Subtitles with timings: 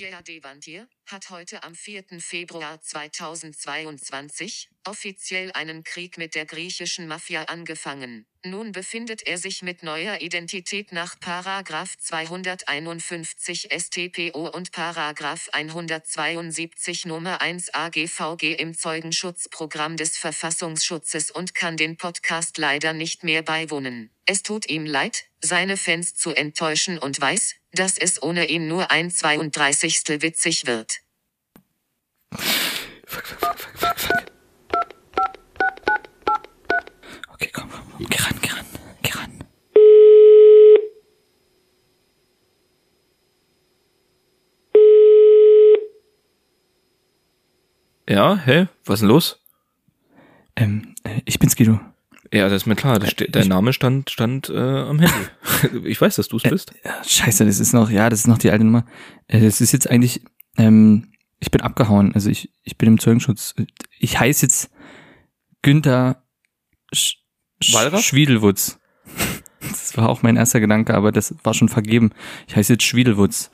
[0.00, 2.04] Pierre Devantier hat heute am 4.
[2.20, 8.24] Februar 2022 offiziell einen Krieg mit der griechischen Mafia angefangen.
[8.42, 17.42] Nun befindet er sich mit neuer Identität nach Paragraph 251 StPO und Paragraph 172 Nummer
[17.42, 24.10] 1 AGVG im Zeugenschutzprogramm des Verfassungsschutzes und kann den Podcast leider nicht mehr beiwohnen.
[24.26, 28.90] Es tut ihm leid, seine Fans zu enttäuschen und weiß, dass es ohne ihn nur
[28.90, 30.22] ein 32.
[30.22, 31.00] witzig wird.
[32.32, 34.24] Fuck, fuck, fuck, fuck, fuck.
[37.32, 38.06] Okay, komm, komm.
[38.08, 38.66] Geh ran, geh ran,
[39.02, 39.44] geh ran.
[48.08, 48.68] Ja, hä?
[48.84, 49.40] Was ist denn los?
[50.56, 51.80] Ähm, äh, ich bin's, Guido.
[52.32, 52.98] Ja, das ist mir klar.
[52.98, 55.84] Das ste- dein Name stand, stand äh, am Handy.
[55.88, 56.72] ich weiß, dass du es bist.
[56.84, 58.84] Ja, scheiße, das ist noch, ja, das ist noch die alte Nummer.
[59.26, 60.22] Äh, das ist jetzt eigentlich,
[60.56, 62.14] ähm, ich bin abgehauen.
[62.14, 63.54] Also ich, ich bin im Zeugenschutz.
[63.98, 64.70] Ich heiße jetzt
[65.62, 66.22] Günther
[66.94, 67.16] Sch
[67.62, 68.02] Sch Wallraff?
[68.02, 68.78] Schwiedelwutz.
[69.62, 72.12] Das war auch mein erster Gedanke, aber das war schon vergeben.
[72.48, 73.50] Ich heiße jetzt Schwiedelwutz.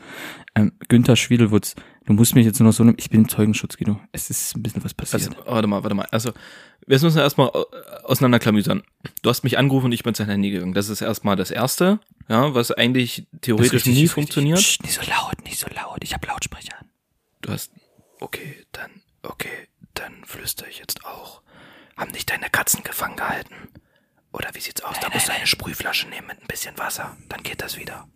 [0.57, 1.75] Ähm, Günther Schwiedelwutz.
[2.07, 2.97] Du musst mich jetzt nur noch so nehmen.
[2.99, 4.01] Ich bin im Zeugenschutz, Guido.
[4.13, 5.37] Es ist ein bisschen was passiert.
[5.37, 6.07] Also, warte mal, warte mal.
[6.11, 6.33] Also,
[6.87, 8.83] wir müssen erstmal äh, auseinanderklamüsern.
[9.23, 10.73] Du hast mich angerufen und ich bin zu deinem Handy gegangen.
[10.73, 14.59] Das ist erstmal das Erste, ja, was eigentlich theoretisch richtig, nie funktioniert.
[14.59, 15.99] Psst, nicht so laut, nicht so laut.
[16.03, 16.89] Ich habe Lautsprecher an.
[17.43, 17.73] Du hast.
[18.21, 18.91] Okay, dann,
[19.23, 21.43] okay, dann flüstere ich jetzt auch.
[21.99, 23.55] Haben dich deine Katzen gefangen gehalten?
[24.33, 24.97] Oder wie sieht's aus?
[25.01, 27.17] da musst du eine Sprühflasche nehmen mit ein bisschen Wasser.
[27.29, 28.07] Dann geht das wieder.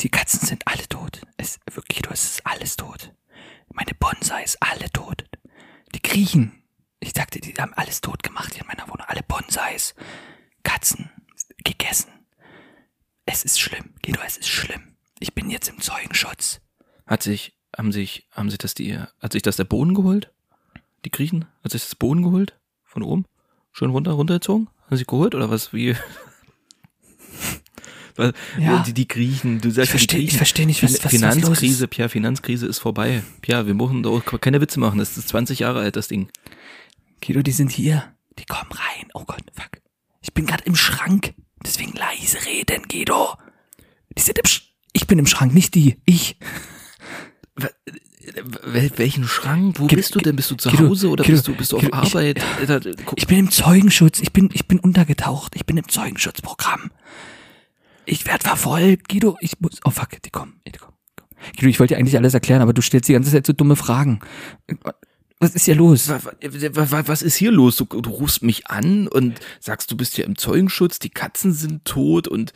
[0.00, 1.22] Die Katzen sind alle tot.
[1.36, 3.12] Es wirklich, du, es ist alles tot.
[3.72, 5.24] Meine Bonsai ist alle tot.
[5.94, 6.62] Die Griechen,
[7.00, 9.06] ich sagte, die haben alles tot gemacht hier in meiner Wohnung.
[9.06, 9.94] Alle Bonsais,
[10.62, 11.10] Katzen,
[11.64, 12.10] gegessen.
[13.26, 14.96] Es ist schlimm, Guido, es ist schlimm.
[15.20, 16.60] Ich bin jetzt im Zeugenschutz.
[17.06, 20.32] Hat sich, haben sich, haben sich das die, hat sich das der Boden geholt?
[21.04, 21.46] Die Griechen?
[21.62, 22.58] Hat sich das Boden geholt?
[22.84, 23.26] Von oben?
[23.72, 24.68] Schön runter, runtergezogen?
[24.86, 25.72] Haben sie geholt oder was?
[25.72, 25.96] Wie?
[28.58, 28.82] Ja.
[28.86, 31.88] die, die Griechen, du sagst Ich ja, die versteh- ich nicht, was- was- Finanzkrise.
[31.88, 33.22] Pierre, Finanzkrise ist vorbei.
[33.40, 34.98] Pierre, wir müssen doch keine Witze machen.
[34.98, 36.28] Das ist 20 Jahre alt, das Ding.
[37.24, 38.12] Guido, die sind hier.
[38.38, 39.08] Die kommen rein.
[39.14, 39.80] Oh Gott, fuck.
[40.20, 41.34] Ich bin gerade im Schrank.
[41.64, 43.36] Deswegen leise reden, Guido.
[44.16, 44.62] Die sind im Sch
[44.94, 45.96] ich bin im Schrank, nicht die.
[46.04, 46.36] Ich.
[48.64, 49.78] Wel welchen Schrank?
[49.78, 50.36] Wo Guido, bist du denn?
[50.36, 52.42] Bist du zu Guido, Hause oder Guido, bist du, bist du auf Guido, ich- Arbeit?
[52.58, 54.20] Alter, guck, Ich bin im Zeugenschutz.
[54.20, 55.54] Ich bin, ich bin untergetaucht.
[55.56, 56.90] Ich bin im Zeugenschutzprogramm.
[58.06, 59.08] Ich werde verfolgt.
[59.08, 59.78] Guido, ich muss.
[59.84, 60.60] Oh fuck, die kommen.
[60.66, 60.92] Die kommen.
[61.56, 63.76] Guido, ich wollte dir eigentlich alles erklären, aber du stellst die ganze Zeit so dumme
[63.76, 64.20] Fragen.
[65.40, 66.08] Was ist hier los?
[66.08, 67.76] Wa- wa- wa- Was ist hier los?
[67.76, 71.84] Du, du rufst mich an und sagst, du bist hier im Zeugenschutz, die Katzen sind
[71.84, 72.52] tot und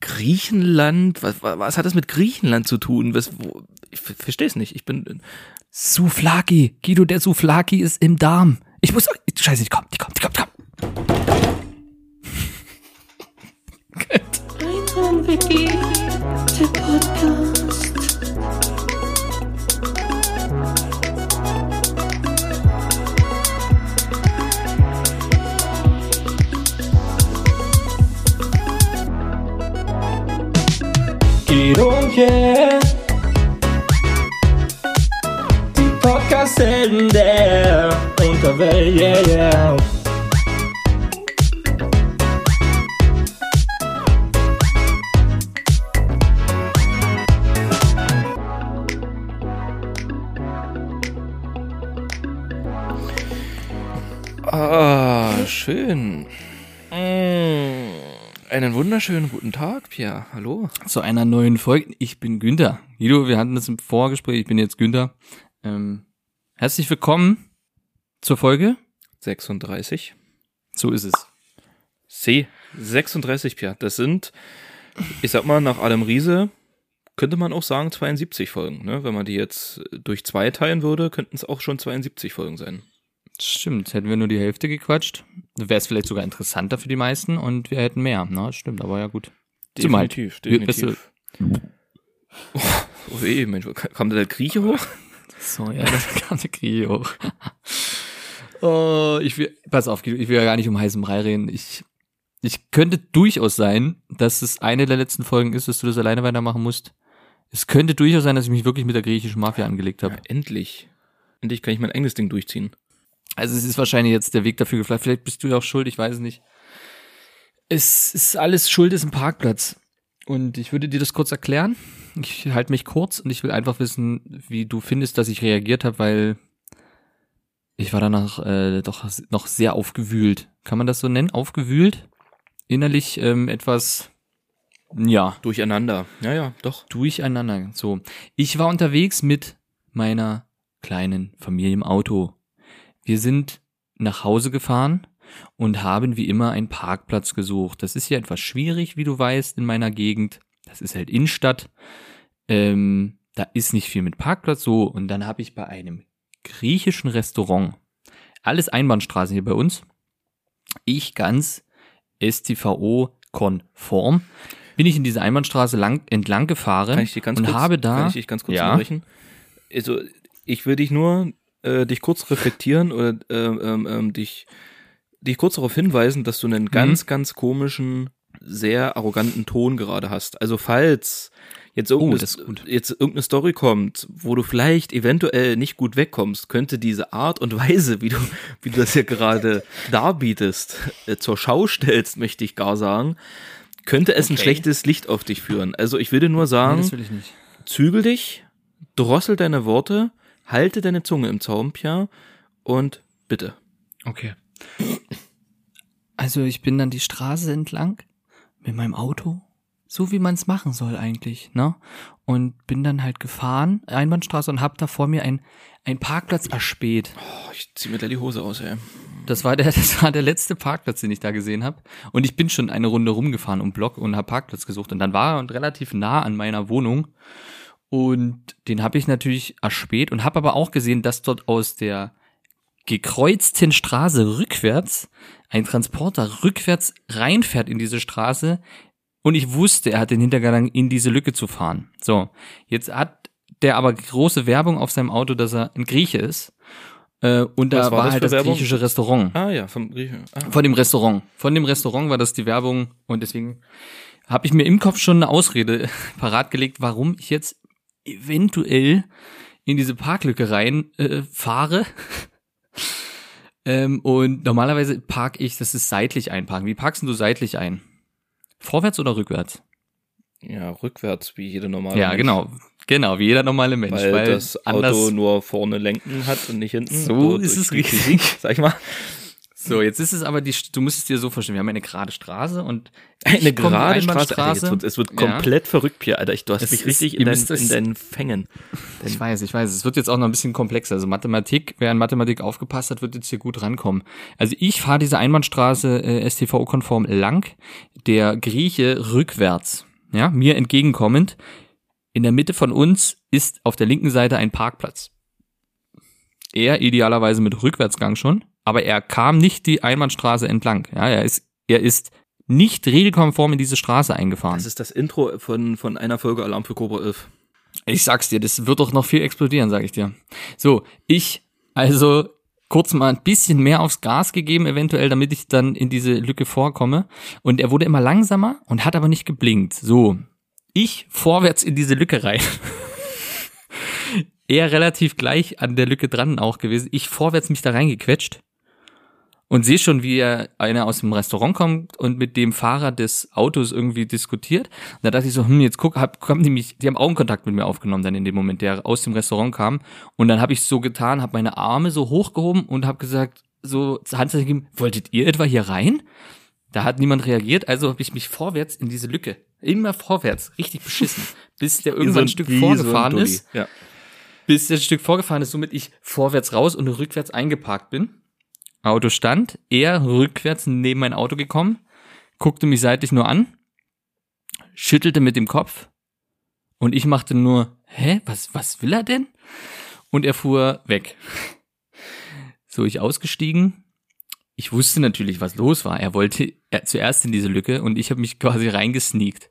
[0.00, 3.14] Griechenland, was, wa- was hat das mit Griechenland zu tun?
[3.14, 4.74] Was, wo, ich verstehe es nicht.
[4.74, 5.22] Ich bin,
[5.70, 6.76] Souflaki.
[6.84, 8.58] Guido, der Souflaki ist im Darm.
[8.80, 9.06] Ich muss.
[9.36, 11.33] Scheiße, die kommt, die kommt, die kommt, die kommt.
[14.66, 15.68] Einhorn-WG,
[16.58, 17.84] der Podcast.
[31.46, 32.80] Guido und Pierre.
[35.76, 39.76] Die Podcast-Helden der Unterwelt, yeah, yeah.
[54.54, 56.26] Ah, schön.
[56.90, 57.90] Mm,
[58.50, 60.26] einen wunderschönen guten Tag, Pierre.
[60.32, 60.70] Hallo.
[60.86, 61.94] Zu einer neuen Folge.
[61.98, 62.78] Ich bin Günther.
[62.98, 64.40] Guido, wir hatten das im Vorgespräch.
[64.40, 65.14] Ich bin jetzt Günther.
[65.64, 66.06] Ähm,
[66.54, 67.50] herzlich willkommen
[68.20, 68.76] zur Folge.
[69.20, 70.14] 36.
[70.72, 71.26] So ist es.
[72.08, 72.46] C.
[72.78, 73.76] 36, Pierre.
[73.80, 74.32] Das sind,
[75.22, 76.50] ich sag mal, nach Adam Riese
[77.16, 78.84] könnte man auch sagen 72 Folgen.
[78.84, 79.02] Ne?
[79.02, 82.82] Wenn man die jetzt durch zwei teilen würde, könnten es auch schon 72 Folgen sein.
[83.40, 85.24] Stimmt, hätten wir nur die Hälfte gequatscht,
[85.56, 88.24] wäre es vielleicht sogar interessanter für die meisten und wir hätten mehr.
[88.26, 88.52] Ne?
[88.52, 89.32] Stimmt, aber ja gut.
[89.78, 91.10] Zumal- Definitiv, wir- definitiv.
[92.54, 94.78] Oh, weh, Mensch, kam da der Grieche hoch?
[95.38, 97.12] So, ja, das kam der Krieg hoch.
[98.60, 101.48] oh, ich will, pass auf, ich will ja gar nicht um heißen Brei reden.
[101.48, 101.84] Ich,
[102.42, 106.22] ich könnte durchaus sein, dass es eine der letzten Folgen ist, dass du das alleine
[106.22, 106.92] weitermachen musst.
[107.50, 110.14] Es könnte durchaus sein, dass ich mich wirklich mit der griechischen Mafia angelegt habe.
[110.16, 110.88] Ja, endlich.
[111.40, 112.70] Endlich kann ich mein eigenes Ding durchziehen.
[113.36, 115.04] Also es ist wahrscheinlich jetzt der Weg dafür geflasht.
[115.04, 116.42] Vielleicht bist du ja auch schuld, ich weiß es nicht.
[117.68, 119.76] Es ist alles Schuld ist ein Parkplatz.
[120.26, 121.76] Und ich würde dir das kurz erklären.
[122.20, 125.84] Ich halte mich kurz und ich will einfach wissen, wie du findest, dass ich reagiert
[125.84, 126.36] habe, weil
[127.76, 130.48] ich war danach äh, doch noch sehr aufgewühlt.
[130.62, 131.30] Kann man das so nennen?
[131.30, 132.08] Aufgewühlt?
[132.68, 134.10] Innerlich ähm, etwas,
[134.96, 136.06] ja, Durcheinander.
[136.20, 136.86] Ja, ja, doch.
[136.86, 137.70] durcheinander.
[137.74, 138.00] So,
[138.36, 139.58] ich war unterwegs mit
[139.92, 140.48] meiner
[140.82, 142.34] kleinen Familie im Auto.
[143.04, 143.60] Wir sind
[143.96, 145.06] nach Hause gefahren
[145.56, 147.82] und haben wie immer einen Parkplatz gesucht.
[147.82, 150.40] Das ist ja etwas schwierig, wie du weißt, in meiner Gegend.
[150.64, 151.70] Das ist halt Innenstadt.
[152.48, 154.84] Ähm, da ist nicht viel mit Parkplatz so.
[154.84, 156.04] Und dann habe ich bei einem
[156.44, 157.74] griechischen Restaurant,
[158.42, 159.82] alles Einbahnstraße hier bei uns,
[160.84, 161.64] ich ganz
[162.22, 164.22] STVO-konform,
[164.76, 167.78] bin ich in diese Einbahnstraße lang, entlang gefahren Kann ich dir ganz und kurz, habe
[167.78, 169.02] da kann ich dich ganz kurz ja, unterbrechen?
[169.72, 170.00] Also,
[170.44, 171.32] ich würde dich nur,
[171.64, 174.46] äh, dich kurz reflektieren oder äh, ähm, ähm, dich,
[175.20, 176.54] dich kurz darauf hinweisen, dass du Mhm.
[176.54, 180.40] einen ganz, ganz komischen, sehr arroganten Ton gerade hast.
[180.42, 181.30] Also, falls
[181.74, 182.64] jetzt irgendeine, Oh, ist gut.
[182.66, 187.56] jetzt irgendeine Story kommt, wo du vielleicht eventuell nicht gut wegkommst, könnte diese Art und
[187.56, 188.16] Weise, wie du,
[188.62, 190.76] wie du das hier gerade darbietest,
[191.06, 193.16] äh, zur Schau stellst, möchte ich gar sagen,
[193.86, 194.42] könnte es ein Okay.
[194.42, 195.74] schlechtes Licht auf dich führen.
[195.74, 197.32] Also ich würde nur Nee, sagen, will nicht.
[197.66, 198.44] zügel dich,
[198.96, 200.10] drossel deine Worte,
[200.44, 202.08] halte deine Zunge im Zaum, Pia,
[202.62, 203.54] und bitte.
[204.04, 204.34] Okay.
[206.16, 208.02] Also ich bin dann die Straße entlang
[208.60, 209.40] mit meinem Auto,
[209.86, 211.74] so wie man es machen soll eigentlich, ne?
[212.24, 215.40] Und bin dann halt gefahren, Einbahnstraße, und hab da vor mir ein,
[215.84, 217.10] ein Parkplatz erspäht.
[217.18, 218.76] Oh, ich zieh mir gleich die Hose aus, ey.
[219.26, 221.82] Das war der, das war der letzte Parkplatz, den ich da gesehen habe.
[222.12, 224.92] Und ich bin schon eine Runde rumgefahren um Block und habe Parkplatz gesucht.
[224.92, 227.08] Und dann war er relativ nah an meiner Wohnung.
[227.94, 232.12] Und den habe ich natürlich erspäht und habe aber auch gesehen, dass dort aus der
[232.86, 235.08] gekreuzten Straße rückwärts
[235.48, 238.60] ein Transporter rückwärts reinfährt in diese Straße.
[239.22, 241.88] Und ich wusste, er hat den Hintergedanken, in diese Lücke zu fahren.
[242.02, 242.30] So,
[242.66, 243.30] jetzt hat
[243.62, 246.52] der aber große Werbung auf seinem Auto, dass er ein Grieche ist.
[247.20, 248.54] Äh, und Was da war war, das halt das Werbung?
[248.54, 249.36] griechische Restaurant.
[249.36, 250.24] Ah ja, vom Griechen.
[250.32, 250.50] Ah.
[250.50, 251.22] Von dem Restaurant.
[251.36, 253.60] Von dem Restaurant war das die Werbung und deswegen
[254.26, 257.60] habe ich mir im Kopf schon eine Ausrede parat gelegt, warum ich jetzt
[258.04, 259.04] eventuell
[259.64, 261.86] in diese Parklücke rein äh, fahre.
[263.64, 266.66] ähm, und normalerweise park ich, das ist seitlich einparken.
[266.66, 267.80] Wie parkst du seitlich ein?
[268.58, 269.62] Vorwärts oder rückwärts?
[270.40, 272.18] Ja, rückwärts, wie jeder normale ja, Mensch.
[272.18, 272.50] genau.
[272.86, 273.94] Genau, wie jeder normale Mensch.
[273.94, 276.94] Weil, das Auto nur vorne lenken hat und nicht hinten.
[276.94, 278.20] So ist es richtig.
[278.40, 278.74] Sag ich mal.
[279.66, 281.80] So, jetzt ist es aber die, du musst es dir so vorstellen, wir haben eine
[281.80, 282.92] gerade Straße und
[283.24, 284.36] Eine gerade Straße.
[284.42, 285.16] Alter, wird, es wird Ja.
[285.16, 286.32] komplett verrückt, Pierre, Alter.
[286.34, 288.46] Ich, du hast Es mich ist- richtig in, dein, in deinen Fängen.
[289.04, 289.70] Ich weiß, ich weiß.
[289.74, 290.96] Es wird jetzt auch noch ein bisschen komplexer.
[290.96, 294.02] Also Mathematik, wer an Mathematik aufgepasst hat, wird jetzt hier gut rankommen.
[294.38, 297.46] Also ich fahre diese Einbahnstraße äh, STVO-konform lang,
[298.06, 301.36] der Grieche rückwärts, ja, mir entgegenkommend.
[302.12, 305.10] In der Mitte von uns ist auf der linken Seite ein Parkplatz.
[306.52, 310.88] Er idealerweise mit Rückwärtsgang schon, aber er kam nicht die Einbahnstraße entlang.
[310.94, 312.10] Ja, er ist, er ist
[312.46, 314.56] nicht regelkonform in diese Straße eingefahren.
[314.56, 317.28] Das ist das Intro von, von einer Folge Alarm für Cobra 11.
[317.86, 320.12] Ich sag's dir, das wird doch noch viel explodieren, sag ich dir.
[320.56, 321.42] So, ich
[321.74, 322.28] also
[322.68, 326.44] kurz mal ein bisschen mehr aufs Gas gegeben, eventuell, damit ich dann in diese Lücke
[326.44, 327.06] vorkomme.
[327.42, 329.74] Und er wurde immer langsamer und hat aber nicht geblinkt.
[329.74, 330.18] So,
[330.72, 332.40] ich vorwärts in diese Lücke rein.
[334.48, 336.88] er relativ gleich an der Lücke dran auch gewesen.
[336.92, 338.40] Ich vorwärts mich da reingequetscht
[339.54, 343.28] und sehe schon, wie er einer aus dem Restaurant kommt und mit dem Fahrer des
[343.34, 344.66] Autos irgendwie diskutiert.
[344.94, 347.46] Und da dachte ich so, hm, jetzt guck, hab, haben die mich, die haben Augenkontakt
[347.46, 349.80] mit mir aufgenommen dann in dem Moment, der aus dem Restaurant kam.
[350.16, 353.98] Und dann habe ich so getan, habe meine Arme so hochgehoben und habe gesagt, so
[353.98, 356.02] zur Hand gegeben, wolltet ihr etwa hier rein?
[356.72, 360.80] Da hat niemand reagiert, also habe ich mich vorwärts in diese Lücke, immer vorwärts, richtig
[360.82, 361.22] beschissen,
[361.60, 363.68] bis der irgendwann ein Stück vorgefahren ist Ja.
[364.48, 368.16] bis das Stück vorgefahren ist, somit ich vorwärts raus und rückwärts eingeparkt bin.
[368.84, 371.78] Auto stand, er rückwärts neben mein Auto gekommen,
[372.38, 373.56] guckte mich seitlich nur an,
[374.74, 375.88] schüttelte mit dem Kopf
[376.78, 379.26] und ich machte nur, hä, was, was will er denn?
[380.10, 381.16] Und er fuhr weg.
[382.66, 383.84] So, ich ausgestiegen.
[384.56, 386.00] Ich wusste natürlich, was los war.
[386.00, 389.48] Er wollte er, zuerst in diese Lücke und ich habe mich quasi reingesneakt.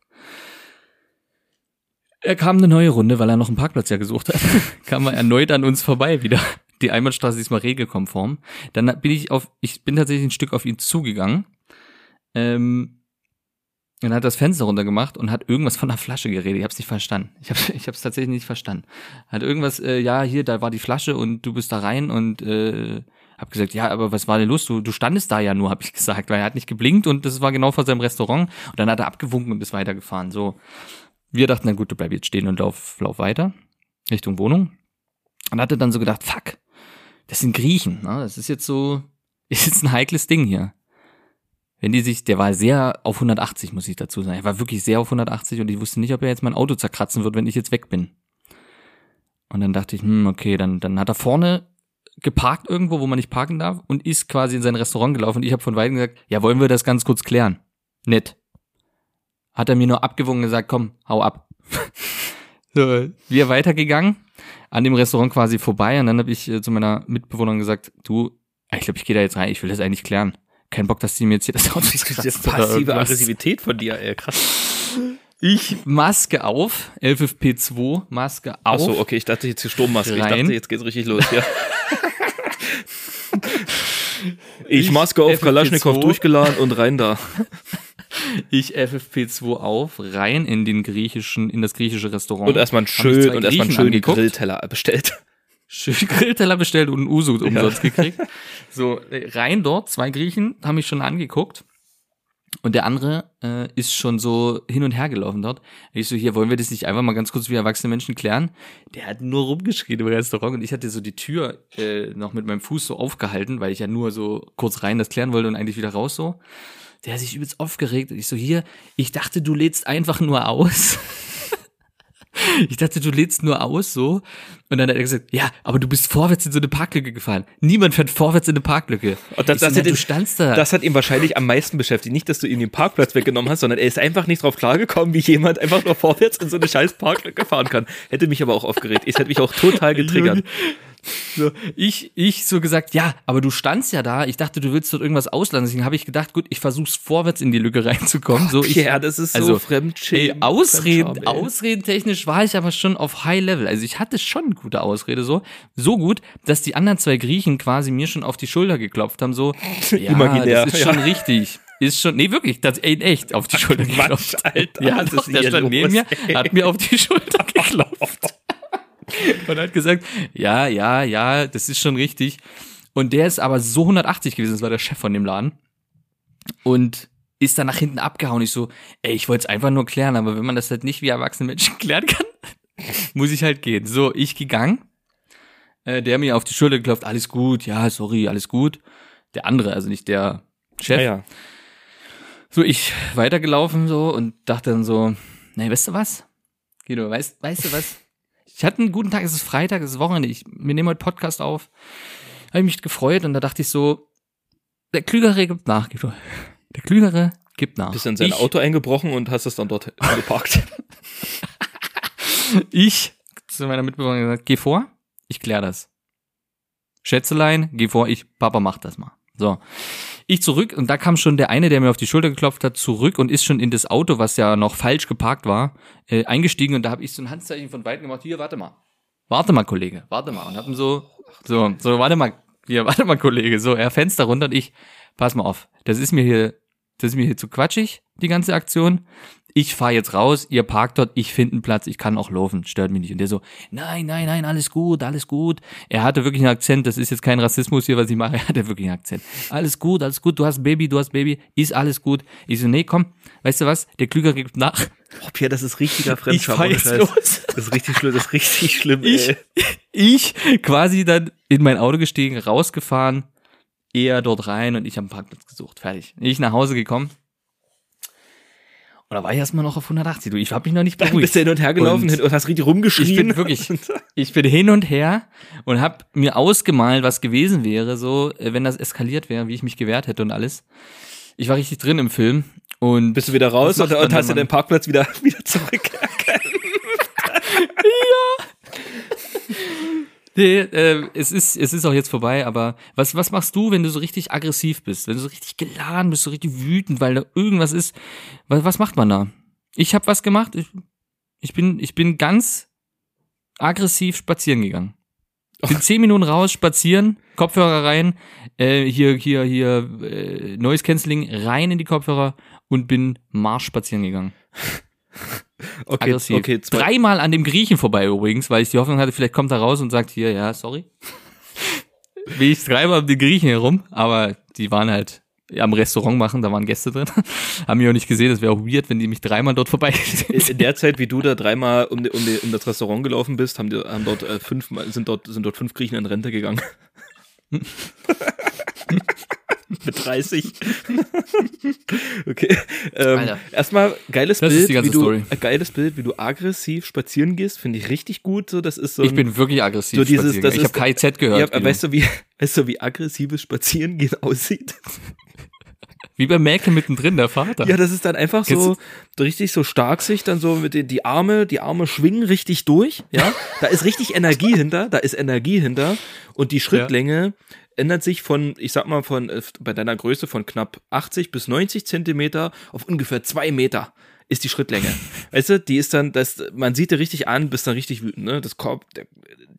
[2.19, 4.41] Er kam eine neue Runde, weil er noch einen Parkplatz ja gesucht hat.
[4.85, 6.41] kam er erneut an uns vorbei wieder.
[6.81, 8.39] Die Einbahnstraße ist mal regelkonform.
[8.73, 11.45] Dann bin ich auf, ich bin tatsächlich ein Stück auf ihn zugegangen.
[12.33, 12.99] Ähm,
[14.01, 16.57] und er hat das Fenster runtergemacht und hat irgendwas von der Flasche geredet.
[16.57, 17.29] Ich hab's nicht verstanden.
[17.41, 18.83] Ich hab's, ich hab's tatsächlich nicht verstanden.
[19.27, 22.41] Hat irgendwas, äh, ja, hier, da war die Flasche und du bist da rein und
[22.41, 23.03] äh, habe
[23.37, 24.65] Hab gesagt, ja, aber was war denn los?
[24.65, 27.25] Du, du standest da ja nur, habe ich gesagt, weil er hat nicht geblinkt und
[27.25, 28.49] das war genau vor seinem Restaurant.
[28.69, 30.31] Und dann hat er abgewunken und ist weitergefahren.
[30.31, 30.59] So,
[31.31, 33.53] wir dachten, na gut, du bleib jetzt stehen und lauf, lauf weiter
[34.11, 34.71] Richtung Wohnung.
[35.51, 36.57] Und hatte dann so gedacht, fuck,
[37.27, 38.01] das sind Griechen.
[38.03, 38.19] Ne?
[38.19, 39.03] Das ist jetzt so,
[39.49, 40.73] ist jetzt ein heikles Ding hier.
[41.79, 44.37] Wenn die sich, der war sehr auf 180, muss ich dazu sagen.
[44.37, 46.75] Er war wirklich sehr auf 180 und ich wusste nicht, ob er jetzt mein Auto
[46.75, 48.11] zerkratzen wird, wenn ich jetzt weg bin.
[49.49, 51.67] Und dann dachte ich, hm, okay, dann, dann hat er vorne
[52.21, 55.43] geparkt irgendwo, wo man nicht parken darf und ist quasi in sein Restaurant gelaufen und
[55.43, 57.59] ich habe von Weitem gesagt, ja, wollen wir das ganz kurz klären?
[58.05, 58.37] Nett.
[59.53, 61.49] Hat er mir nur abgewungen und gesagt, komm, hau ab.
[62.73, 64.17] so, wir weitergegangen,
[64.73, 68.31] an dem Restaurant quasi vorbei und dann habe ich äh, zu meiner Mitbewohnerin gesagt, du,
[68.73, 70.35] ich glaube, ich gehe da jetzt rein, ich will das eigentlich klären.
[70.71, 72.95] Kein Bock, dass die mir jetzt hier das Auto Das ist passive.
[72.95, 74.97] Aggressivität von dir, ey, krass.
[75.39, 78.81] Ich Maske auf, LFP2, Maske auf.
[78.81, 80.15] Achso, okay, ich dachte jetzt hier Sturmmaske.
[80.15, 80.39] Ich Rein.
[80.39, 81.43] dachte, jetzt geht's richtig los, ja.
[84.67, 85.39] Ich Ich Maske auf, FFP2.
[85.39, 87.19] Kalaschnikow durchgeladen und rein da.
[88.49, 92.49] Ich FFP2 auf, rein in den griechischen, in das griechische Restaurant.
[92.49, 94.17] Und erstmal schön, und erstmal einen schönen angeguckt.
[94.17, 95.13] Grillteller bestellt.
[95.67, 98.19] Schön Grillteller bestellt und einen Uso umsonst gekriegt.
[98.69, 101.63] So, rein dort, zwei Griechen, haben mich schon angeguckt.
[102.61, 105.61] Und der andere äh, ist schon so hin und her gelaufen dort.
[105.91, 108.51] Ich so, hier wollen wir das nicht einfach mal ganz kurz wie erwachsene Menschen klären.
[108.93, 112.45] Der hat nur rumgeschrien im Restaurant und ich hatte so die Tür äh, noch mit
[112.45, 115.55] meinem Fuß so aufgehalten, weil ich ja nur so kurz rein das klären wollte und
[115.55, 116.39] eigentlich wieder raus so.
[117.05, 118.63] Der hat sich übelst aufgeregt und ich so, hier,
[118.95, 120.97] ich dachte, du lädst einfach nur aus.
[122.67, 124.21] Ich dachte, du lädst nur aus so.
[124.69, 127.45] Und dann hat er gesagt, ja, aber du bist vorwärts in so eine Parklücke gefahren.
[127.61, 129.17] Niemand fährt vorwärts in eine Parklücke.
[129.35, 130.55] Und das, so, das, na, hat du ihn, standst da.
[130.55, 132.11] das hat ihn wahrscheinlich am meisten beschäftigt.
[132.11, 135.13] Nicht, dass du ihm den Parkplatz weggenommen hast, sondern er ist einfach nicht drauf klargekommen,
[135.13, 137.85] wie jemand einfach nur vorwärts in so eine scheiß Parklücke fahren kann.
[138.09, 139.03] Hätte mich aber auch aufgeregt.
[139.05, 140.43] Es hätte mich auch total getriggert.
[141.35, 144.25] So, ich, ich so gesagt, ja, aber du standst ja da.
[144.25, 145.65] Ich dachte, du willst dort irgendwas ausladen.
[145.65, 148.49] Deswegen habe ich gedacht, gut, ich versuch's vorwärts in die Lücke reinzukommen.
[148.49, 150.35] So, ich, ja, das ist so also, Fremdschämen.
[150.35, 151.41] Ey, Ausreden, Fremdscham, ey.
[151.41, 153.67] ausredentechnisch war ich aber schon auf High Level.
[153.67, 155.41] Also ich hatte schon eine gute Ausrede so.
[155.75, 159.33] So gut, dass die anderen zwei Griechen quasi mir schon auf die Schulter geklopft haben,
[159.33, 159.53] so,
[159.91, 160.93] ja, Imaginär, das ist ja.
[160.93, 161.59] schon richtig.
[161.79, 164.45] Ist schon, nee, wirklich, das ey, echt auf die Schulter Quatsch, geklopft.
[164.45, 166.33] Alter, ja, doch, ist der stand neben los, mir, ey?
[166.35, 168.33] hat mir auf die Schulter geklopft.
[169.47, 172.37] Und hat gesagt, ja, ja, ja, das ist schon richtig.
[172.93, 175.53] Und der ist aber so 180 gewesen, das war der Chef von dem Laden.
[176.63, 178.41] Und ist dann nach hinten abgehauen.
[178.41, 178.69] Ich so,
[179.01, 181.47] ey, ich wollte es einfach nur klären, aber wenn man das halt nicht wie erwachsene
[181.47, 182.25] Menschen klären kann,
[183.13, 183.85] muss ich halt gehen.
[183.85, 184.79] So, ich gegangen.
[185.85, 188.79] Äh, der mir auf die Schulter geklopft, alles gut, ja, sorry, alles gut.
[189.33, 190.43] Der andere, also nicht der
[190.79, 191.01] Chef.
[191.01, 191.23] Ja, ja.
[192.49, 195.13] So, ich weitergelaufen so und dachte dann so,
[195.55, 196.23] nee, weißt du was?
[196.85, 197.97] Guido, weißt, weißt du was?
[198.55, 200.99] Ich hatte einen guten Tag, es ist Freitag, es ist Wochenende, ich, wir nehmen heute
[200.99, 201.69] Podcast auf.
[202.49, 204.09] Habe ich mich gefreut und da dachte ich so,
[204.93, 206.13] der Klügere gibt nach, Guido.
[206.75, 207.91] Der Klügere gibt nach.
[207.91, 210.59] Bist in sein ich, Auto eingebrochen und hast es dann dort geparkt.
[212.69, 213.13] Ich
[213.47, 214.85] zu meiner Mitbewohnerin gesagt, geh vor,
[215.27, 215.89] ich klär das.
[217.01, 219.11] Schätzelein, geh vor, ich, Papa macht das mal.
[219.35, 219.57] So.
[220.27, 222.77] Ich zurück und da kam schon der eine, der mir auf die Schulter geklopft hat,
[222.77, 225.75] zurück und ist schon in das Auto, was ja noch falsch geparkt war,
[226.07, 228.77] äh, eingestiegen und da habe ich so ein Handzeichen von weitem gemacht, hier, warte mal.
[229.27, 230.43] Warte mal, Kollege, warte mal.
[230.43, 231.09] Und hab ihm so,
[231.43, 234.71] so, so, warte mal, hier, warte mal, Kollege, so, er Fenster runter und ich,
[235.17, 236.53] pass mal auf, das ist mir hier,
[236.99, 239.01] das ist mir hier zu quatschig, die ganze Aktion.
[239.55, 242.63] Ich fahr jetzt raus, ihr parkt dort, ich finde einen Platz, ich kann auch laufen,
[242.65, 243.11] stört mich nicht.
[243.11, 245.59] Und der so, nein, nein, nein, alles gut, alles gut.
[245.89, 248.47] Er hatte wirklich einen Akzent, das ist jetzt kein Rassismus hier, was ich mache, er
[248.47, 249.21] hatte wirklich einen Akzent.
[249.51, 252.23] Alles gut, alles gut, du hast Baby, du hast Baby, ist alles gut.
[252.47, 253.05] Ich so, nee, komm,
[253.43, 254.87] weißt du was, der Klüger gibt nach.
[255.23, 256.57] Oh, Pierre, das ist richtiger Ich Fremdscham.
[256.57, 257.43] fahr los.
[257.45, 259.37] Das ist richtig schlimm, das ist richtig schlimm, Ich, ey.
[259.91, 263.25] ich quasi dann in mein Auto gestiegen, rausgefahren,
[263.93, 265.79] er dort rein und ich habe einen Parkplatz gesucht.
[265.81, 266.15] Fertig.
[266.19, 267.11] Ich nach Hause gekommen.
[269.13, 270.31] Da war ich erstmal noch auf 180.
[270.31, 271.23] Du, ich habe mich noch nicht Dann beruhigt.
[271.23, 273.09] bist du hin und her gelaufen Und und hast richtig rumgeschrien.
[273.09, 273.69] Ich bin wirklich,
[274.15, 275.23] ich bin hin und her
[275.65, 279.63] und habe mir ausgemalt, was gewesen wäre, so, äh, wenn das eskaliert wäre, wie ich
[279.63, 280.63] mich gewehrt hätte und alles.
[281.37, 282.43] Ich war richtig drin im Film
[282.79, 285.71] und Bist du wieder raus und, und hast dir den Parkplatz wieder, wieder zurück.
[290.35, 293.83] Nee, äh, es ist, es ist auch jetzt vorbei, aber was, was machst du, wenn
[293.83, 295.07] du so richtig aggressiv bist?
[295.07, 297.95] Wenn du so richtig geladen bist, so richtig wütend, weil da irgendwas ist?
[298.47, 299.27] Was, was macht man da?
[299.75, 300.55] Ich habe was gemacht.
[300.55, 300.67] Ich,
[301.39, 302.69] ich bin, ich bin ganz
[303.59, 304.95] aggressiv spazieren gegangen.
[305.67, 308.17] Bin zehn Minuten raus, spazieren, Kopfhörer rein,
[308.57, 312.35] äh, hier, hier, hier, äh, Noise Cancelling rein in die Kopfhörer
[312.67, 314.33] und bin Marsch spazieren gegangen.
[315.85, 316.37] Okay, Aggressiv.
[316.37, 319.51] okay, zwei, Dreimal an dem Griechen vorbei übrigens, weil ich die Hoffnung hatte, vielleicht kommt
[319.51, 320.85] er raus und sagt hier, ja, sorry.
[322.37, 325.21] bin ich dreimal um die Griechen herum, aber die waren halt
[325.59, 327.05] am Restaurant machen, da waren Gäste drin.
[327.67, 329.93] Haben mich auch nicht gesehen, das wäre auch weird, wenn die mich dreimal dort vorbei
[330.47, 333.69] In der Zeit, wie du da dreimal um, um, um das Restaurant gelaufen bist, haben,
[333.69, 336.61] die, haben dort, äh, fünf, sind, dort, sind dort fünf Griechen in Rente gegangen.
[339.85, 340.53] Mit 30.
[342.27, 342.57] okay.
[342.95, 345.23] Ähm, erstmal geiles Das ist Bild, die ganze wie du, Story.
[345.29, 348.49] äh, geiles Bild, wie du aggressiv spazieren gehst, finde ich richtig gut.
[348.49, 349.03] So, das ist so.
[349.03, 349.97] Ich ein- bin wirklich aggressiv.
[349.99, 351.39] so dieses, spazieren das ich ist- habe KIZ gehört.
[351.39, 351.65] ja, Guido.
[351.65, 352.03] weißt du, wie,
[352.39, 354.75] weißt du, wie aggressives Spazierengehen aussieht?
[356.15, 357.65] Wie bei Mäkel mittendrin, der Vater.
[357.67, 358.77] Ja, das ist dann einfach so,
[359.17, 362.65] so richtig so stark sich dann so mit den, die Arme, die Arme schwingen richtig
[362.65, 363.33] durch, ja.
[363.61, 365.97] Da ist richtig Energie hinter, da ist Energie hinter
[366.35, 367.33] und die Schrittlänge
[367.77, 371.47] ändert sich von, ich sag mal, von, äh, bei deiner Größe von knapp 80 bis
[371.47, 373.93] 90 Zentimeter auf ungefähr zwei Meter
[374.29, 374.93] ist die Schrittlänge.
[375.31, 378.25] weißt du, die ist dann, das, man sieht dir richtig an, bist dann richtig wütend,
[378.25, 378.41] ne?
[378.41, 379.05] Das Kopf, der,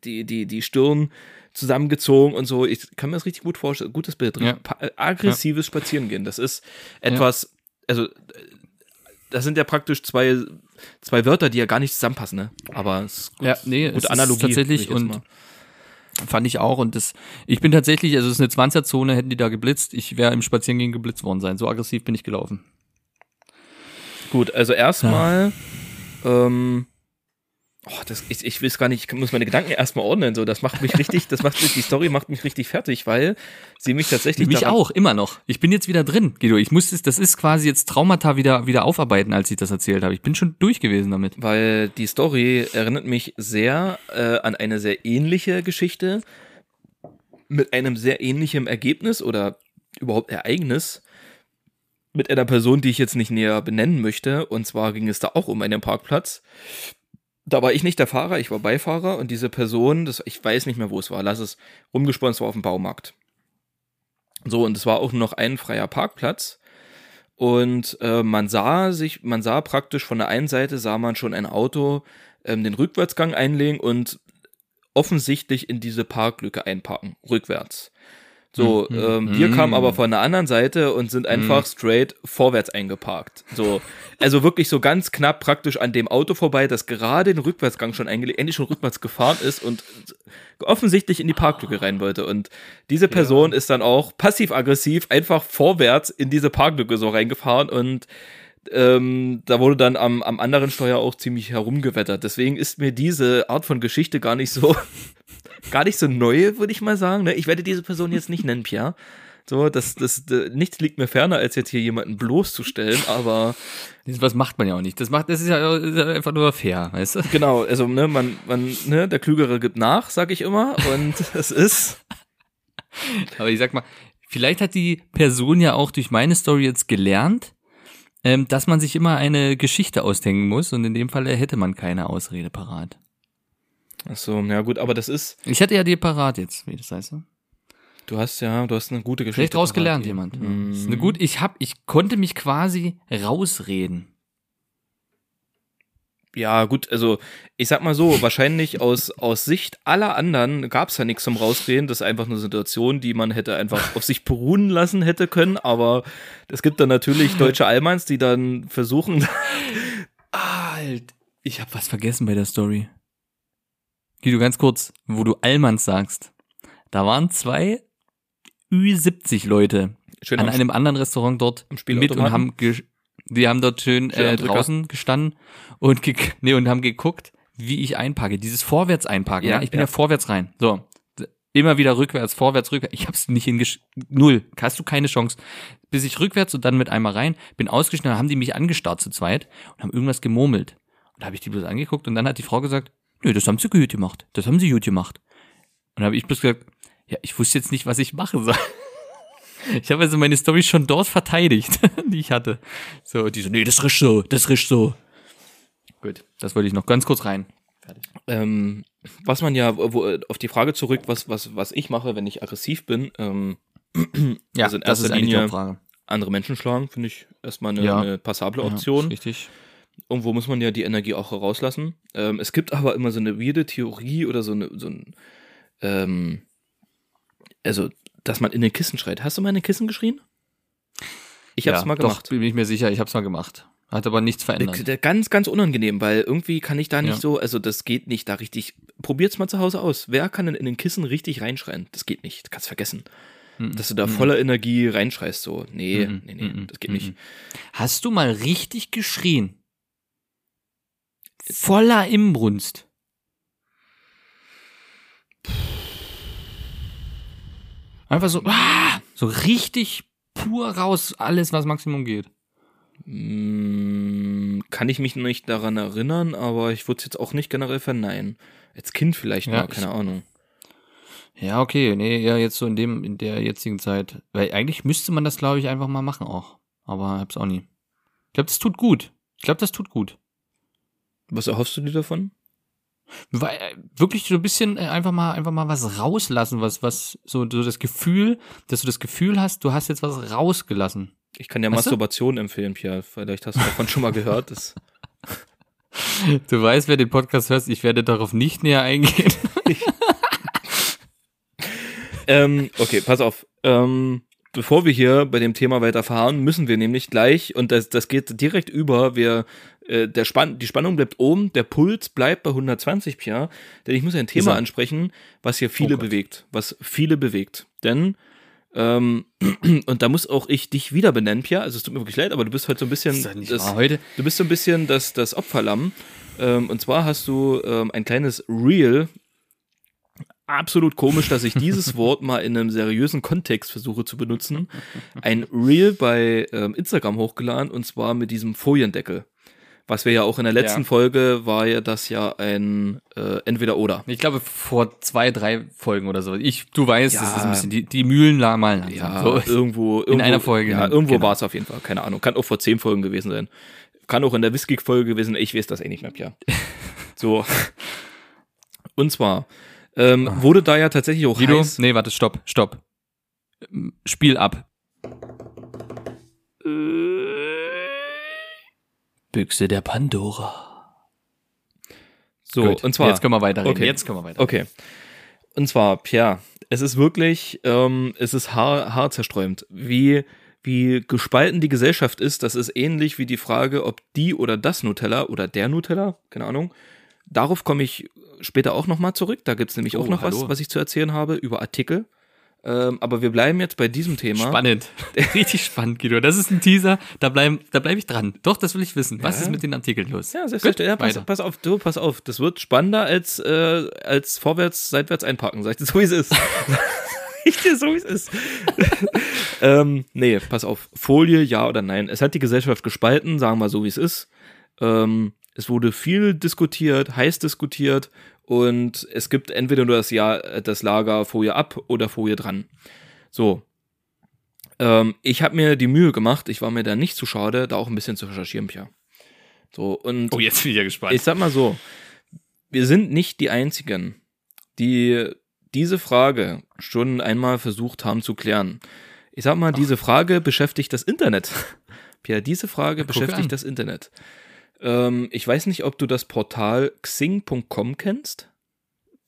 [0.03, 1.11] die, die, die Stirn
[1.53, 2.65] zusammengezogen und so.
[2.65, 3.93] Ich kann mir das richtig gut vorstellen.
[3.93, 4.39] Gutes Bild.
[4.41, 4.53] Ja.
[4.53, 6.25] Pa- äh, Aggressives Spazierengehen.
[6.25, 6.63] Das ist
[7.01, 7.53] etwas,
[7.87, 8.11] also, äh,
[9.29, 10.37] das sind ja praktisch zwei,
[11.01, 12.51] zwei Wörter, die ja gar nicht zusammenpassen, ne?
[12.73, 14.41] Aber es ist gut, Ja, nee, es gute ist Analogie.
[14.41, 15.21] tatsächlich würde ich jetzt und mal.
[16.27, 16.77] Fand ich auch.
[16.77, 17.13] Und das,
[17.45, 19.93] ich bin tatsächlich, also es ist eine 20er-Zone, hätten die da geblitzt.
[19.93, 21.57] Ich wäre im Spazierengehen geblitzt worden sein.
[21.57, 22.63] So aggressiv bin ich gelaufen.
[24.31, 25.51] Gut, also erstmal,
[26.23, 26.87] ähm,
[27.87, 30.45] oh, das, ich, ich will es gar nicht, ich muss meine Gedanken erstmal ordnen, so,
[30.45, 33.35] das macht mich richtig, das macht mich, die Story macht mich richtig fertig, weil
[33.77, 35.39] sie mich tatsächlich Mich auch, immer noch.
[35.45, 36.57] Ich bin jetzt wieder drin, Guido.
[36.57, 40.03] Ich muss es, das ist quasi jetzt Traumata wieder, wieder aufarbeiten, als ich das erzählt
[40.03, 40.13] habe.
[40.13, 41.35] Ich bin schon durch gewesen damit.
[41.37, 46.21] weil die Story erinnert mich sehr äh, an eine sehr ähnliche Geschichte
[47.47, 49.59] mit einem sehr ähnlichen Ergebnis oder
[49.99, 51.03] überhaupt Ereignis
[52.13, 54.45] mit einer Person, die ich jetzt nicht näher benennen möchte.
[54.45, 56.41] Und zwar ging es da auch um einen Parkplatz.
[57.45, 60.65] Da war ich nicht der Fahrer, ich war Beifahrer und diese Person, das, ich weiß
[60.65, 61.57] nicht mehr, wo es war, lass es
[61.93, 63.13] rumgesponnen, es war auf dem Baumarkt.
[64.45, 66.59] So, und es war auch nur noch ein freier Parkplatz.
[67.35, 71.33] Und äh, man sah sich, man sah praktisch von der einen Seite sah man schon
[71.33, 72.03] ein Auto
[72.45, 74.19] ähm, den Rückwärtsgang einlegen und
[74.93, 77.91] offensichtlich in diese Parklücke einparken, rückwärts.
[78.55, 78.97] So, Mhm.
[78.97, 79.51] ähm, wir Mhm.
[79.51, 83.43] kamen aber von der anderen Seite und sind einfach straight vorwärts eingeparkt.
[83.51, 83.81] So,
[84.21, 88.07] also wirklich so ganz knapp praktisch an dem Auto vorbei, das gerade den Rückwärtsgang schon
[88.07, 89.83] eingelegt, endlich schon rückwärts gefahren ist und
[90.59, 92.25] offensichtlich in die Parklücke rein wollte.
[92.25, 92.49] Und
[92.89, 98.07] diese Person ist dann auch passiv-aggressiv einfach vorwärts in diese Parklücke so reingefahren und
[98.71, 102.23] ähm, da wurde dann am, am anderen Steuer auch ziemlich herumgewettert.
[102.23, 104.75] Deswegen ist mir diese Art von Geschichte gar nicht so,
[105.71, 107.23] gar nicht so neu, würde ich mal sagen.
[107.23, 107.33] ne?
[107.33, 108.95] Ich werde diese Person jetzt nicht nennen, Pierre.
[109.47, 113.53] So, das, das, das, nichts liegt mir ferner, als jetzt hier jemanden bloßzustellen, aber
[114.05, 114.99] Das, was macht man ja auch nicht.
[114.99, 117.21] Das macht, das ist ja, ist ja einfach nur fair, weißt du?
[117.31, 121.51] genau, also, ne, man, man, ne, der Klügere gibt nach, sag ich immer, und es
[121.51, 121.99] ist,
[123.37, 123.83] Aber ich sag mal,
[124.27, 127.53] vielleicht hat die Person ja auch durch meine Story jetzt gelernt,
[128.25, 131.75] ähm, dass man sich immer eine Geschichte ausdenken muss und in dem Fall hätte man
[131.75, 132.97] keine Ausrede parat.
[134.09, 136.91] ach so, ja gut, aber das ist, Ich hätte ja die parat jetzt, wie das
[136.91, 137.13] heißt.
[137.13, 137.23] Ne?
[138.07, 139.35] du hast ja, du hast eine gute Geschichte.
[139.35, 140.09] Vielleicht draus parat gelernt hier.
[140.09, 140.39] jemand.
[140.39, 140.69] Mhm.
[140.71, 144.07] Das ist eine gut, ich hab, ich konnte mich quasi rausreden.
[146.35, 147.19] Ja, gut, also
[147.57, 151.37] ich sag mal so, wahrscheinlich aus, aus Sicht aller anderen gab es ja nichts zum
[151.37, 151.87] Rausreden.
[151.87, 155.57] Das ist einfach eine Situation, die man hätte einfach auf sich beruhen lassen hätte können.
[155.57, 156.03] Aber
[156.49, 159.27] es gibt dann natürlich deutsche Allmanns, die dann versuchen,
[160.31, 161.13] Alt.
[161.43, 162.89] Ich habe was vergessen bei der Story.
[164.21, 166.33] Guido, ganz kurz, wo du Allmanns sagst.
[166.91, 167.83] Da waren zwei
[168.71, 172.55] Ü70 Leute schön an einem anderen Restaurant dort mit und haben
[173.29, 175.37] die haben dort schön Schön äh, draußen gestanden
[175.79, 178.37] und ge nee, und haben geguckt, wie ich einparke.
[178.37, 179.49] Dieses vorwärts einparken.
[179.49, 179.83] Ja, Ja, ich bin ja.
[179.83, 179.87] ja.
[179.87, 180.53] vorwärts rein.
[180.59, 180.87] So.
[181.53, 182.93] Immer wieder rückwärts, vorwärts, rückwärts.
[182.93, 183.79] Ich hab's nicht hingesch...
[184.09, 184.43] Null.
[184.59, 185.37] Hast du keine Chance.
[185.89, 189.09] Bis ich rückwärts und dann mit einmal rein, bin ausgeschnitten, haben die mich angestarrt zu
[189.09, 190.75] zweit und haben irgendwas gemurmelt.
[191.13, 192.91] Und da habe ich die bloß angeguckt und dann hat die Frau gesagt,
[193.23, 194.27] nö, das haben sie gut gemacht.
[194.33, 195.21] Das haben sie gut gemacht.
[195.95, 196.65] Und dann habe ich bloß gesagt,
[197.07, 198.55] ja, ich wusste jetzt nicht, was ich machen soll.
[199.81, 202.59] Ich habe also meine Story schon dort verteidigt, die ich hatte.
[203.03, 204.93] So, die so, nee, das riecht so, das riecht so.
[206.01, 207.45] Gut, das wollte ich noch ganz kurz rein.
[208.27, 208.83] ähm,
[209.23, 212.41] was man ja, wo, auf die Frage zurück, was, was, was ich mache, wenn ich
[212.43, 213.57] aggressiv bin, ähm,
[214.55, 217.99] Ja, Also in das erster Linie- andere Menschen schlagen, finde ich erstmal eine, Ja.
[218.01, 219.05] eine passable Ja, Option.
[219.05, 219.49] ist richtig.
[220.09, 221.95] Irgendwo muss man ja die Energie auch rauslassen.
[222.13, 225.15] Ähm, es gibt aber immer so eine weirde Theorie oder so, eine, so ein,
[225.81, 226.41] ähm,
[227.63, 227.89] also,
[228.23, 229.23] dass man in den Kissen schreit.
[229.23, 230.19] Hast du mal in den Kissen geschrien?
[231.55, 232.29] Ich hab's ja, mal doch, gemacht.
[232.29, 233.67] bin ich mir sicher, ich hab's mal gemacht.
[233.89, 234.87] Hat aber nichts verändert.
[234.87, 237.19] Der- Ganz, ganz unangenehm, weil irgendwie kann ich da nicht Ja.
[237.19, 238.73] so, also das geht nicht da richtig.
[239.01, 240.09] Probiert's mal zu Hause aus.
[240.09, 241.87] Wer kann denn in den Kissen richtig reinschreien?
[241.91, 242.49] Das geht nicht.
[242.51, 243.03] Kannst vergessen.
[243.57, 245.65] Dass du da voller Energie reinschreist, so.
[245.71, 246.21] Nee, Mhm.
[246.25, 246.67] nee, nee, Mhm.
[246.67, 247.13] das geht nicht.
[247.71, 249.61] Hast du mal richtig geschrien?
[251.49, 252.85] Voller Imbrunst.
[258.09, 262.29] Einfach so, ah, so richtig pur raus, alles, was Maximum geht.
[263.03, 267.79] Mm, Kann ich mich nicht daran erinnern, aber ich würde es jetzt auch nicht generell
[267.79, 268.37] verneinen.
[268.75, 270.23] Als Kind vielleicht Ja, mal, keine Ahnung.
[271.37, 274.21] Ja, okay, nee, eher jetzt so in dem, in der jetzigen Zeit.
[274.31, 276.57] Weil eigentlich müsste man das, glaube ich, einfach mal machen auch.
[276.85, 277.67] Aber hab's auch nie.
[278.27, 279.11] Ich glaube, das tut gut.
[279.37, 280.17] Ich glaube, das tut gut.
[281.29, 282.31] Was erhoffst du dir davon?
[283.31, 287.19] Weil, äh, wirklich so ein bisschen äh, einfach mal, einfach mal was rauslassen, was, was,
[287.23, 291.11] so, so das Gefühl, dass du das Gefühl hast, du hast jetzt was rausgelassen.
[291.37, 291.89] Ich kann ja Weißt du?
[291.89, 293.03] Masturbation empfehlen, Pierre.
[293.03, 294.51] Vielleicht hast du davon schon mal gehört.
[294.51, 294.75] Das
[296.49, 299.33] Du weißt, wer den Podcast hört, ich werde darauf nicht näher eingehen.
[302.27, 303.45] ähm, okay, pass auf.
[303.63, 304.21] Ähm,
[304.51, 308.39] bevor wir hier bei dem Thema weiterfahren, müssen wir nämlich gleich, und das, das geht
[308.41, 309.45] direkt über, wir,
[309.87, 313.49] äh, der Spann die Spannung bleibt oben, der Puls bleibt bei 120 Pia,
[313.87, 315.11] denn ich muss ein Thema ansprechen,
[315.43, 317.67] was hier viele Oh bewegt, was viele bewegt.
[317.83, 318.15] Denn,
[318.75, 319.25] ähm,
[319.85, 322.33] und da muss auch ich dich wieder benennen, Pia, also es tut mir wirklich leid,
[322.33, 323.99] aber du bist heute so ein bisschen, das, heute.
[324.17, 325.93] Du bist so ein bisschen das, das Opferlamm.
[326.37, 329.07] Ähm, und zwar hast du ähm, ein kleines Reel.
[330.45, 334.67] Absolut komisch, dass ich dieses Wort mal in einem seriösen Kontext versuche zu benutzen.
[335.21, 339.25] Ein Reel bei ähm, Instagram hochgeladen und zwar mit diesem Foliendeckel.
[339.87, 340.87] Was wir ja auch in der letzten Ja.
[340.87, 344.03] Folge war ja das ja ein äh, Entweder-Oder.
[344.07, 346.33] Ich glaube, vor zwei, drei Folgen oder so.
[346.33, 347.21] Ich, du weißt, Ja.
[347.21, 348.89] das ist ein bisschen, die, die Mühlen malen langsam.
[348.95, 349.51] Ja, so.
[349.51, 350.23] irgendwo, irgendwo.
[350.25, 351.25] einer Folge, Ja, irgendwo Genau.
[351.27, 351.79] war es auf jeden Fall.
[351.83, 352.19] Keine Ahnung.
[352.19, 353.47] Kann auch vor zehn Folgen gewesen sein.
[354.07, 355.41] Kann auch in der Whisky-Folge gewesen sein.
[355.43, 356.33] Ich weiß das eh nicht mehr, Pia.
[357.17, 357.45] So.
[358.95, 359.45] Und zwar
[359.95, 361.37] ähm, wurde da ja tatsächlich auch.
[361.37, 361.79] Guido, heiß.
[361.79, 362.77] nee, warte, stopp, stopp.
[364.05, 364.67] Spiel ab.
[369.35, 370.95] Büchse der Pandora.
[372.43, 373.09] So, Gut, und zwar.
[373.09, 373.75] Jetzt können wir weiterreden.
[373.75, 373.85] Okay.
[373.85, 374.39] Jetzt können wir weiter.
[374.39, 374.63] Okay.
[375.55, 380.23] Und zwar, Pierre, es ist wirklich, ähm, es ist haar, haarzersträumt, wie,
[380.63, 382.43] wie gespalten die Gesellschaft ist.
[382.43, 386.45] Das ist ähnlich wie die Frage, ob die oder das Nutella oder der Nutella, keine
[386.45, 386.73] Ahnung.
[387.25, 389.39] Darauf komme ich später auch nochmal zurück.
[389.43, 390.47] Da gibt's nämlich auch Oh, noch was, hallo.
[390.49, 392.05] was ich zu erzählen habe über Artikel.
[392.67, 394.47] Ähm, aber wir bleiben jetzt bei diesem Thema.
[394.47, 394.87] Spannend.
[395.35, 396.19] Richtig spannend, Guido.
[396.19, 396.97] Das ist ein Teaser.
[397.19, 398.33] Da bleibe da bleib ich dran.
[398.41, 399.21] Doch, das will ich wissen.
[399.21, 399.43] Was Ja.
[399.43, 400.33] ist mit den Artikeln los?
[400.33, 400.87] Ja, selbstverständlich.
[400.87, 402.21] Ja, pass, pass auf, du, pass auf.
[402.21, 405.61] Das wird spannender als, äh, als vorwärts, seitwärts einpacken.
[405.61, 406.33] Sag ich dir so, wie es ist.
[407.47, 408.31] Ich dir so, wie es ist.
[409.61, 410.89] ähm, nee, pass auf.
[410.95, 412.09] Folie, ja oder nein.
[412.09, 414.29] Es hat die Gesellschaft gespalten, sagen wir so, wie es ist.
[414.81, 418.09] Ähm, es wurde viel diskutiert, heiß diskutiert
[418.45, 422.65] und es gibt entweder nur das, ja, das Lager Folie ab oder Folie dran.
[423.31, 423.61] So.
[424.79, 427.75] Ähm, ich habe mir die Mühe gemacht, ich war mir da nicht zu schade, da
[427.77, 428.89] auch ein bisschen zu recherchieren, Pia.
[429.75, 431.13] So, und Oh, jetzt bin ich ja gespannt.
[431.13, 431.77] ich sag mal so,
[432.69, 434.15] wir sind nicht die Einzigen,
[434.79, 435.29] die
[435.73, 438.79] diese Frage schon einmal versucht haben zu klären.
[439.31, 441.51] Ich sag mal, diese Frage beschäftigt das Internet.
[442.23, 443.49] Pierre, diese Frage beschäftigt an.
[443.49, 444.11] das Internet.
[444.81, 448.49] Ähm, ich weiß nicht, ob du das Portal xing.com kennst.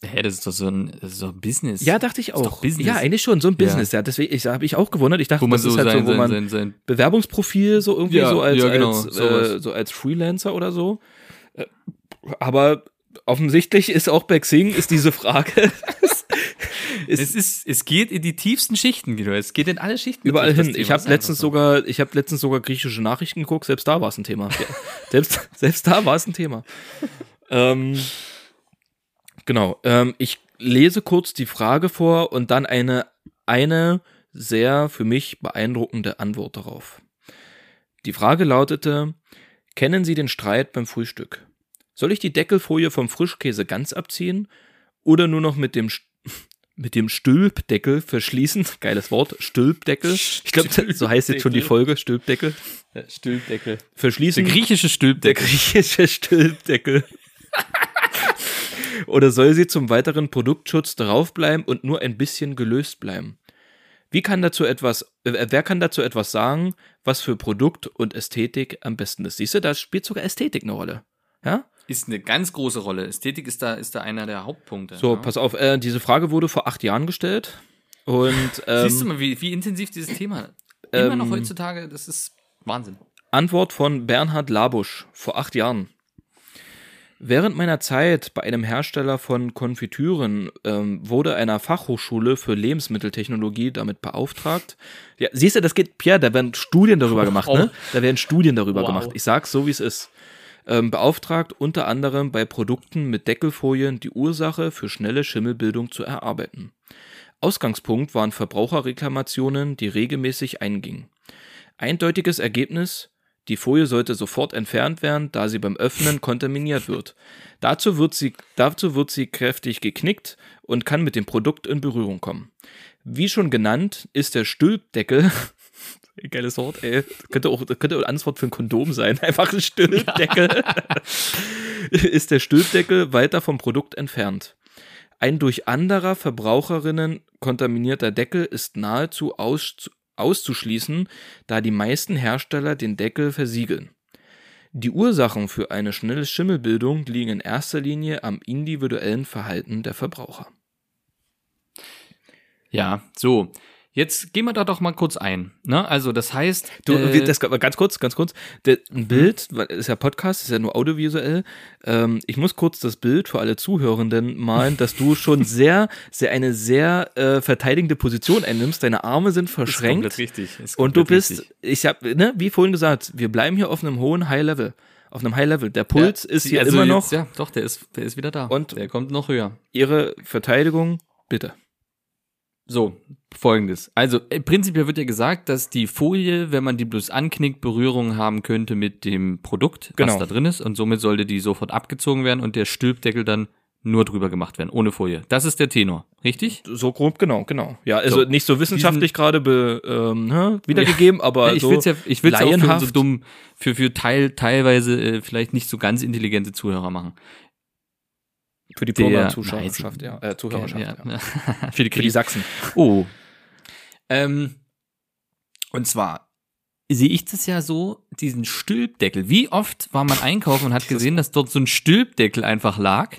[0.03, 1.83] Hä, das ist doch so ein, doch ein Business.
[1.83, 2.62] Ja, dachte ich auch.
[2.62, 2.86] Business.
[2.86, 3.65] Ja, eigentlich schon, so ein Ja.
[3.65, 3.91] Business.
[3.91, 5.21] Ja, deswegen ich, habe ich auch gewundert.
[5.21, 7.81] Ich dachte, wo man das so ist halt sein, so, wo man sein, sein, Bewerbungsprofil
[7.81, 10.99] so irgendwie Ja, so als, ja, genau, als, äh, so als Freelancer oder so.
[11.53, 11.65] Äh,
[12.39, 12.83] Aber
[13.25, 15.51] offensichtlich ist auch bei Xing ist diese Frage
[17.07, 19.17] es ist, es geht in die tiefsten Schichten.
[19.27, 20.27] Es geht in alle Schichten.
[20.27, 20.73] überall hin.
[20.75, 21.47] Ich habe letztens so.
[21.47, 24.49] sogar ich habe letztens sogar griechische Nachrichten geguckt, selbst da war es ein Thema.
[25.10, 26.63] Selbst selbst da war es ein Thema.
[27.49, 27.97] Ähm,
[29.45, 33.05] genau, ähm, ich lese kurz die Frage vor und dann eine
[33.45, 34.01] eine
[34.33, 37.01] sehr für mich beeindruckende Antwort darauf.
[38.05, 39.13] Die Frage lautete,
[39.75, 41.45] kennen Sie den Streit beim Frühstück?
[41.93, 44.47] Soll ich die Deckelfolie vom Frischkäse ganz abziehen
[45.03, 45.89] oder nur noch mit dem
[46.77, 48.65] mit dem Stülpdeckel verschließen?
[48.79, 50.13] Geiles Wort, Stülpdeckel.
[50.13, 52.53] Ich glaube, so heißt jetzt schon die Folge, Stülpdeckel.
[53.09, 53.79] Stülpdeckel.
[53.95, 54.45] Verschließen.
[54.45, 55.45] Der griechische Der Stülpdeckel.
[55.45, 57.03] griechische Stülpdeckel.
[59.07, 63.37] Oder soll sie zum weiteren Produktschutz draufbleiben und nur ein bisschen gelöst bleiben?
[64.09, 68.77] Wie kann dazu etwas, äh, wer kann dazu etwas sagen, was für Produkt und Ästhetik
[68.81, 69.37] am besten ist?
[69.37, 71.03] Siehst du, da spielt sogar Ästhetik eine Rolle.
[71.43, 71.69] Ja?
[71.88, 73.08] Ist eine ganz große Rolle.
[73.08, 74.97] Ästhetik ist da, ist da einer der Hauptpunkte.
[74.97, 75.21] So, ja.
[75.21, 77.58] pass auf, äh, diese Frage wurde vor acht Jahren gestellt.
[78.06, 78.34] Und
[78.65, 80.50] Siehst du ähm, mal, wie, wie intensiv dieses Thema
[80.91, 82.34] immer noch ähm, heutzutage, das ist
[82.65, 82.97] Wahnsinn.
[83.32, 85.89] Antwort von Bernhard Labusch vor acht Jahren.
[87.19, 94.02] Während meiner Zeit bei einem Hersteller von Konfitüren ähm, wurde einer Fachhochschule für Lebensmitteltechnologie damit
[94.02, 94.78] beauftragt.
[95.17, 97.71] Ja, siehst du, das geht, Pierre, da werden Studien darüber gemacht, ne?
[97.93, 98.88] Da werden Studien darüber Wow.
[98.88, 99.10] gemacht.
[99.13, 100.12] Ich sag's so, wie es ist.
[100.69, 106.73] Ähm, beauftragt unter anderem bei Produkten mit Deckelfolien die Ursache für schnelle Schimmelbildung zu erarbeiten.
[107.39, 111.08] Ausgangspunkt waren Verbraucherreklamationen, die regelmäßig eingingen.
[111.77, 113.12] Eindeutiges Ergebnis,
[113.47, 117.15] die Folie sollte sofort entfernt werden, da sie beim Öffnen kontaminiert wird.
[117.62, 122.19] Dazu wird sie, dazu wird sie kräftig geknickt und kann mit dem Produkt in Berührung
[122.19, 122.51] kommen.
[123.06, 125.32] Wie schon genannt, ist der Stülpdeckel,
[126.30, 129.53] geiles Wort, ey, könnte auch, könnte auch ein anderes Wort für ein Kondom sein, einfach
[129.53, 130.63] ein Stülpdeckel,
[131.91, 134.56] ist der Stülpdeckel weiter vom Produkt entfernt.
[135.19, 141.08] Ein durch anderer Verbraucherinnen kontaminierter Deckel ist nahezu aus, auszuschließen,
[141.47, 143.89] da die meisten Hersteller den Deckel versiegeln.
[144.73, 150.47] Die Ursachen für eine schnelle Schimmelbildung liegen in erster Linie am individuellen Verhalten der Verbraucher.
[152.69, 153.51] Ja, so.
[153.97, 155.49] Jetzt gehen wir da doch mal kurz ein.
[155.63, 155.88] Ne?
[155.89, 158.36] Also das heißt, Du, äh, das, ganz kurz, ganz kurz.
[158.67, 161.43] Ein Bild, weil ist ja Podcast, ist ja nur audiovisuell.
[161.83, 166.29] Ähm, ich muss kurz das Bild für alle Zuhörenden malen, dass du schon sehr, sehr
[166.29, 168.83] eine sehr äh, verteidigende Position einnimmst.
[168.83, 170.03] Deine Arme sind ist verschränkt.
[170.03, 170.60] komplett richtig.
[170.60, 171.51] Ist Und du bist, richtig.
[171.62, 174.75] ich hab, ne, wie vorhin gesagt, wir bleiben hier auf einem hohen High Level.
[175.10, 175.71] Auf einem High Level.
[175.71, 177.12] Der Puls ist hier Also immer jetzt- noch.
[177.12, 178.45] Ja, doch, der ist, der ist wieder da.
[178.45, 179.57] Und- der kommt noch höher.
[179.71, 181.53] Ihre Verteidigung, bitte.
[182.67, 182.97] So,
[183.36, 183.91] folgendes.
[183.95, 188.17] Also, äh, prinzipiell wird ja gesagt, dass die Folie, wenn man die bloß anknickt, Berührung
[188.17, 190.12] haben könnte mit dem Produkt, Genau.
[190.13, 190.62] was da drin ist.
[190.62, 193.47] Und somit sollte die sofort abgezogen werden und der Stülpdeckel dann
[193.84, 195.21] nur drüber gemacht werden, ohne Folie.
[195.30, 196.62] Das ist der Tenor, richtig?
[196.65, 197.77] So grob, genau, genau.
[197.86, 198.30] Ja, also So.
[198.30, 202.41] nicht so wissenschaftlich gerade ähm, ne, wiedergegeben, aber Ja, ich so will's ja, ich will's
[202.41, 203.21] auch für so dumm,
[203.56, 207.13] für, für teil, teilweise äh, vielleicht nicht so ganz intelligente Zuhörer machen.
[208.75, 210.95] Für die Plummer-Zuschauerschaft, ja, äh, Zuhörerschaft, ja.
[211.06, 211.19] Ja.
[211.71, 212.10] für die Für die.
[212.10, 212.43] Sachsen.
[212.75, 213.06] Oh.
[214.10, 214.56] Ähm,
[215.71, 216.27] und zwar
[216.89, 219.30] sehe ich das ja so, diesen Stülpdeckel.
[219.30, 223.17] Wie oft war man einkaufen und hat gesehen, dass dort so ein Stülpdeckel einfach lag,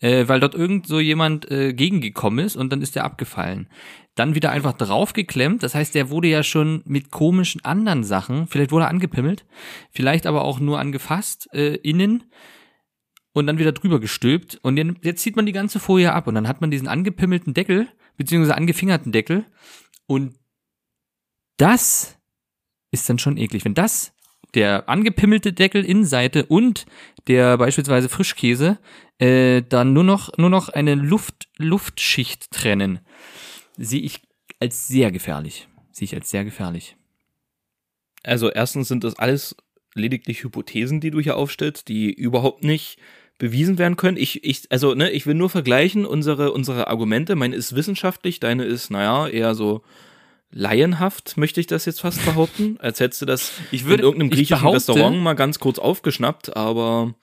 [0.00, 3.68] äh, weil dort irgend so jemand äh, gegengekommen ist und dann ist der abgefallen.
[4.14, 5.62] Dann wieder einfach draufgeklemmt.
[5.62, 9.44] Das heißt, der wurde ja schon mit komischen anderen Sachen, vielleicht wurde er angepimmelt,
[9.90, 12.24] vielleicht aber auch nur angefasst, äh, innen
[13.40, 16.46] und dann wieder drüber gestülpt und jetzt zieht man die ganze Folie ab und dann
[16.46, 19.44] hat man diesen angepimmelten Deckel, beziehungsweise angefingerten Deckel
[20.06, 20.34] und
[21.56, 22.18] das
[22.90, 23.64] ist dann schon eklig.
[23.64, 24.12] Wenn das
[24.54, 26.86] der angepimmelte Deckel Innenseite und
[27.26, 28.78] der beispielsweise Frischkäse
[29.18, 33.00] äh, dann nur noch nur noch eine Luft Luftschicht trennen,
[33.76, 34.22] sehe ich
[34.58, 35.68] als sehr gefährlich.
[35.92, 36.96] Sehe ich als sehr gefährlich.
[38.22, 39.56] Also erstens sind das alles
[39.94, 42.98] lediglich Hypothesen, die du hier aufstellst, die überhaupt nicht
[43.40, 44.16] bewiesen werden können.
[44.16, 47.34] Ich, ich, also, ne, ich will nur vergleichen unsere, unsere Argumente.
[47.34, 49.82] Meine ist wissenschaftlich, deine ist, naja, eher so
[50.52, 52.76] laienhaft, möchte ich das jetzt fast behaupten.
[52.80, 57.14] Als hättest du das Ich würde- in irgendeinem griechischen Restaurant mal ganz kurz aufgeschnappt, aber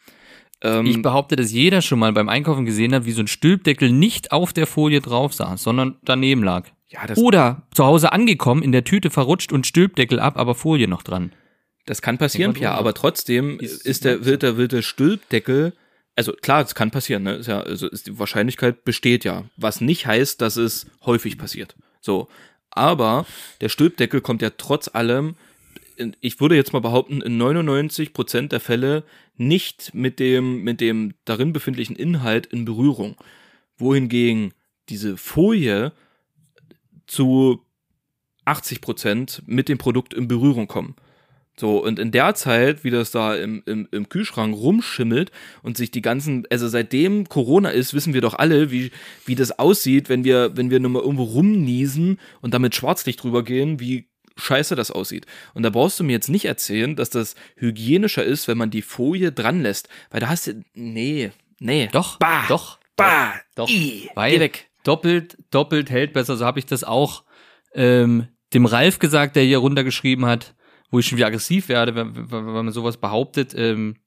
[0.62, 3.92] ähm, Ich behaupte, dass jeder schon mal beim Einkaufen gesehen hat, wie so ein Stülpdeckel
[3.92, 6.68] nicht auf der Folie drauf saß, sondern daneben lag.
[6.88, 10.88] ja, das, Oder zu Hause angekommen, in der Tüte verrutscht und Stülpdeckel ab, aber Folie
[10.88, 11.32] noch dran.
[11.86, 15.74] Das kann passieren, ja, aber trotzdem Ist- ist, der, wird der, wird der Stülpdeckel,
[16.18, 17.36] also klar, es kann passieren, ne?
[17.36, 19.46] Ist ja, also ist die Wahrscheinlichkeit besteht ja.
[19.56, 21.76] Was nicht heißt, dass es häufig passiert.
[22.02, 22.28] So.
[22.72, 23.26] Aber
[23.62, 25.36] der Stülpdeckel kommt ja trotz allem,
[26.20, 29.04] ich würde jetzt mal behaupten, in 99 Prozent der Fälle
[29.36, 33.16] nicht mit dem, mit dem darin befindlichen Inhalt in Berührung.
[33.78, 34.54] Wohingegen
[34.90, 35.92] diese Folie
[37.06, 37.64] zu
[38.46, 40.96] 80 Prozent mit dem Produkt in Berührung kommen.
[41.60, 45.32] So, und in der Zeit, wie das da im, im, im Kühlschrank rumschimmelt
[45.64, 48.92] und sich die ganzen, also seitdem Corona ist, wissen wir doch alle, wie,
[49.26, 53.44] wie das aussieht, wenn wir, wenn wir nur mal irgendwo rumniesen und damit Schwarzlicht drüber
[53.44, 55.26] gehen, wie scheiße das aussieht.
[55.56, 58.84] Und da brauchst du mir jetzt nicht erzählen, dass das hygienischer ist, wenn man die
[58.84, 59.90] Folie dran lässt.
[60.12, 61.90] Weil da hast du, nee, nee.
[61.92, 63.68] Doch, Bah, doch, bah, doch.
[63.68, 64.70] i, Weil geh weg.
[64.84, 66.38] doppelt, doppelt hält besser.
[66.38, 67.24] So habe ich das auch
[67.74, 70.54] ähm, dem Ralf gesagt, der hier runtergeschrieben hat,
[70.90, 73.98] wo ich schon wieder aggressiv werde, wenn, wenn, wenn man sowas behauptet, ähm,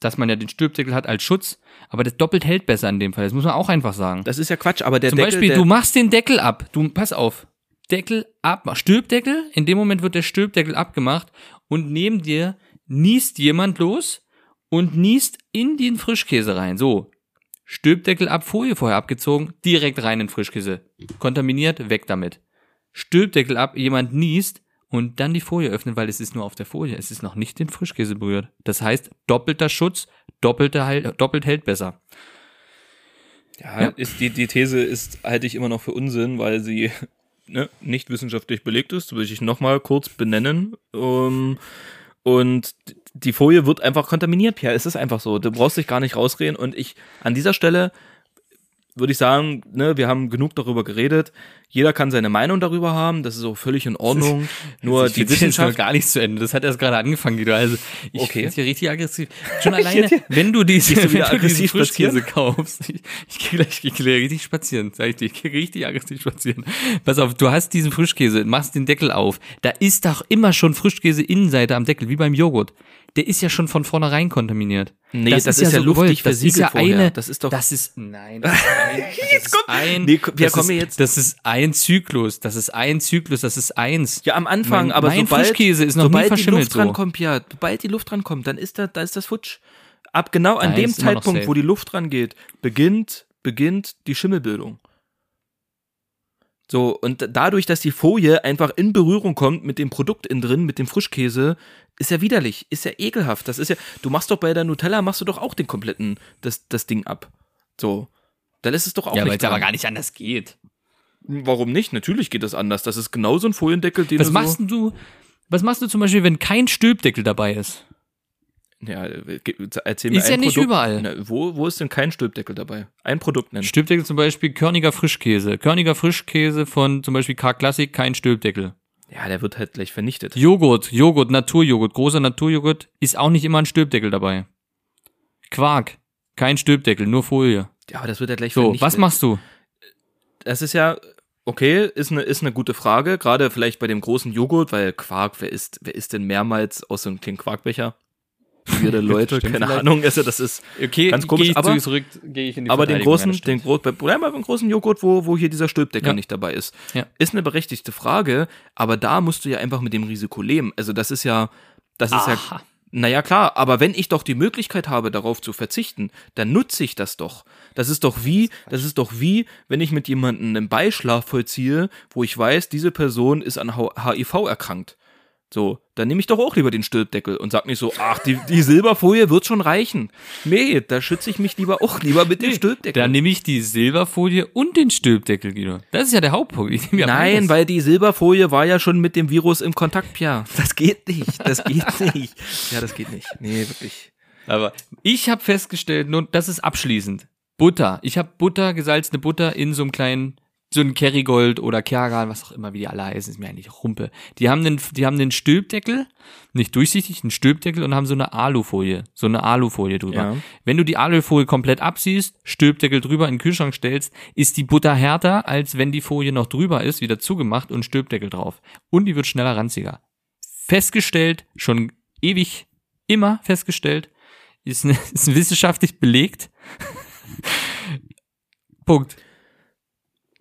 [0.00, 1.60] dass man ja den Stülpdeckel hat als Schutz.
[1.88, 3.24] Aber das doppelt hält besser in dem Fall.
[3.24, 4.24] Das muss man auch einfach sagen.
[4.24, 6.70] Das ist ja Quatsch, aber der Zum Deckel, Beispiel, du machst den Deckel ab.
[6.72, 7.46] Du, pass auf.
[7.90, 9.50] Deckel ab, Stülpdeckel.
[9.52, 11.30] In dem Moment wird der Stülpdeckel abgemacht
[11.68, 14.26] und neben dir niest jemand los
[14.68, 16.78] und niest in den Frischkäse rein.
[16.78, 17.10] So.
[17.64, 20.80] Stülpdeckel ab, Folie vorher abgezogen, direkt rein in Frischkäse.
[21.18, 22.40] Kontaminiert, weg damit.
[22.92, 26.66] Stülpdeckel ab, jemand niest und dann die Folie öffnen, weil es ist nur auf der
[26.66, 26.96] Folie.
[26.96, 28.48] Es ist noch nicht den Frischkäse berührt.
[28.64, 30.08] Das heißt, doppelter Schutz,
[30.40, 32.00] doppelte Heil, doppelt hält besser.
[33.60, 33.88] Ja, Ja.
[33.96, 36.90] Ist die, die These ist, halte ich immer noch für Unsinn, weil sie
[37.46, 39.14] ne, nicht wissenschaftlich belegt ist.
[39.14, 40.76] Will ich nochmal kurz benennen.
[40.92, 41.58] Um,
[42.24, 42.74] und
[43.14, 44.74] die Folie wird einfach kontaminiert, Pierre.
[44.74, 45.38] Es ist einfach so.
[45.38, 46.56] Du brauchst dich gar nicht rausreden.
[46.56, 47.92] Und ich an dieser Stelle
[49.00, 51.32] würde ich sagen, ne, wir haben genug darüber geredet.
[51.72, 53.22] Jeder kann seine Meinung darüber haben.
[53.22, 54.48] Das ist auch völlig in Ordnung.
[54.82, 55.76] Nur die Wissenschaft.
[55.76, 56.40] gar nicht zu Ende.
[56.40, 57.54] Das hat erst gerade angefangen, Guido.
[57.54, 57.76] Also
[58.12, 58.46] ich Okay.
[58.46, 58.50] okay.
[58.54, 59.28] hier richtig aggressiv.
[59.62, 62.80] Schon alleine, wenn du diese, wenn du Frischkäse kaufst.
[62.90, 65.26] Ich, ich gehe gleich, ich gehe richtig spazieren, sag ich dir.
[65.26, 66.64] Ich gehe richtig aggressiv spazieren.
[67.04, 69.38] Pass auf, du hast diesen Frischkäse, machst den Deckel auf.
[69.62, 72.72] Da ist doch immer schon Frischkäse Innenseite am Deckel, wie beim Joghurt.
[73.16, 74.94] Der ist ja schon von vornherein kontaminiert.
[75.12, 76.24] Nee, das ist ja so gewollt.
[76.24, 76.96] Das ist ja vorher.
[76.98, 80.46] eine, Das ist doch- das ist, nein, das ist ein, das ist ein, Nee, wir
[80.46, 84.22] das kommen ist, jetzt- das ist ein Zyklus, das ist ein Zyklus, das ist eins.
[84.24, 86.72] Ja, am Anfang, Mein- aber mein sobald, Frischkäse ist noch nie sobald die verschimmelt Luft
[86.72, 86.78] so.
[86.78, 89.58] rankommt, ja, sobald die Luft rankommt, dann ist da, da ist das futsch.
[90.12, 94.78] Ab genau an Nein, dem ist Zeitpunkt, wo die Luft rangeht, beginnt, beginnt die Schimmelbildung.
[96.70, 100.64] So, und dadurch, dass die Folie einfach in Berührung kommt mit dem Produkt innen drin,
[100.64, 101.56] mit dem Frischkäse,
[102.00, 103.46] ist ja widerlich, ist ja ekelhaft.
[103.46, 106.18] Das ist ja, du machst doch bei der Nutella, machst du doch auch den kompletten,
[106.40, 107.30] das, das Ding ab.
[107.80, 108.08] So.
[108.62, 110.58] Da lässt es doch auch Ja, weil nicht es aber gar nicht anders geht.
[111.20, 111.92] Warum nicht?
[111.92, 112.82] Natürlich geht das anders.
[112.82, 114.92] Das ist genauso ein Foliendeckel, den Was du machst so, du,
[115.50, 117.84] was machst du zum Beispiel, wenn kein Stülpdeckel dabei ist?
[118.82, 119.40] Ja, äh,
[119.84, 120.64] erzähl mir Ist ein ja nicht Produkt.
[120.66, 121.02] überall.
[121.02, 122.86] Na, wo, wo ist denn kein Stülpdeckel dabei?
[123.04, 123.62] Ein Produkt nennen.
[123.62, 125.58] Stülpdeckel zum Beispiel Körniger Frischkäse.
[125.58, 128.74] Körniger Frischkäse von zum Beispiel K Classic, kein Stülpdeckel.
[129.12, 130.36] Ja, der wird halt gleich vernichtet.
[130.36, 134.46] Joghurt, Joghurt, Naturjoghurt, großer Naturjoghurt, ist auch nicht immer ein Stülpdeckel dabei.
[135.50, 135.98] Quark,
[136.36, 137.68] kein Stülpdeckel, nur Folie.
[137.90, 138.86] Ja, aber das wird ja gleich So, vernichtet.
[138.86, 139.38] was machst du?
[140.44, 140.96] Das ist ja,
[141.44, 143.18] okay, ist eine, ist eine gute Frage.
[143.18, 147.02] Gerade vielleicht bei dem großen Joghurt, weil Quark, wer isst, wer isst denn mehrmals aus
[147.02, 147.96] so einem kleinen Quarkbecher?
[148.64, 149.80] Viele Leute, keine vielleicht.
[149.80, 153.00] Ahnung, also das ist, Okay, Ganz komisch, aber- zurück, gehe ich in die aber den
[153.02, 153.62] großen, den stimmt.
[153.64, 156.12] gro bei, bleib mal beim großen Joghurt, wo, wo hier dieser Stülpdeckel Ja.
[156.14, 156.74] nicht dabei ist.
[156.94, 157.06] Ja.
[157.18, 160.72] Ist eine berechtigte Frage, aber da musst du ja einfach mit dem Risiko leben.
[160.76, 161.50] Also das ist ja,
[161.98, 162.62] das ist ja, Aha.
[162.90, 166.94] naja klar, aber wenn ich doch die Möglichkeit habe, darauf zu verzichten, dann nutze ich
[166.94, 167.44] das doch.
[167.74, 171.88] Das ist doch wie, das ist doch wie, wenn ich mit jemandem einen Beischlaf vollziehe,
[172.10, 174.96] wo ich weiß, diese Person ist an HIV erkrankt.
[175.52, 178.38] So, dann nehme ich doch auch lieber den Stülpdeckel und sag nicht so, ach, die,
[178.48, 180.12] die Silberfolie wird schon reichen.
[180.44, 183.02] Nee, da schütze ich mich lieber auch lieber mit dem Stülpdeckel.
[183.02, 185.78] Dann nehme ich die Silberfolie und den Stülpdeckel, Guido.
[185.90, 186.92] Das ist ja der Hauptpunkt.
[186.92, 190.44] Ja Nein, weil die Silberfolie war ja schon mit dem Virus im Kontakt, Pia.
[190.56, 191.44] Das geht nicht.
[191.44, 192.34] Das geht nicht.
[192.70, 193.26] Ja, das geht nicht.
[193.40, 194.12] Nee, wirklich.
[194.46, 197.26] Aber ich habe festgestellt, nun, das ist abschließend.
[197.56, 197.98] Butter.
[198.02, 200.36] Ich habe Butter, gesalzene Butter in so einem kleinen,
[200.72, 203.82] so ein Kerrygold oder Kergan, was auch immer, wie die alle heißen, ist mir eigentlich
[203.82, 204.12] Rumpe.
[204.38, 206.06] Die haben den, die haben den Stülpdeckel,
[206.52, 210.16] nicht durchsichtig, einen Stülpdeckel und haben so eine Alufolie, so eine Alufolie drüber.
[210.16, 210.36] Ja.
[210.64, 214.94] Wenn du die Alufolie komplett absiehst, Stülpdeckel drüber in den Kühlschrank stellst, ist die Butter
[214.94, 218.62] härter, als wenn die Folie noch drüber ist, wieder zugemacht und Stülpdeckel drauf.
[218.90, 220.00] Und die wird schneller ranziger.
[220.40, 221.90] Festgestellt, schon
[222.22, 222.68] ewig,
[223.08, 224.08] immer festgestellt,
[224.62, 226.48] ist, ne, ist wissenschaftlich belegt.
[228.86, 229.16] Punkt.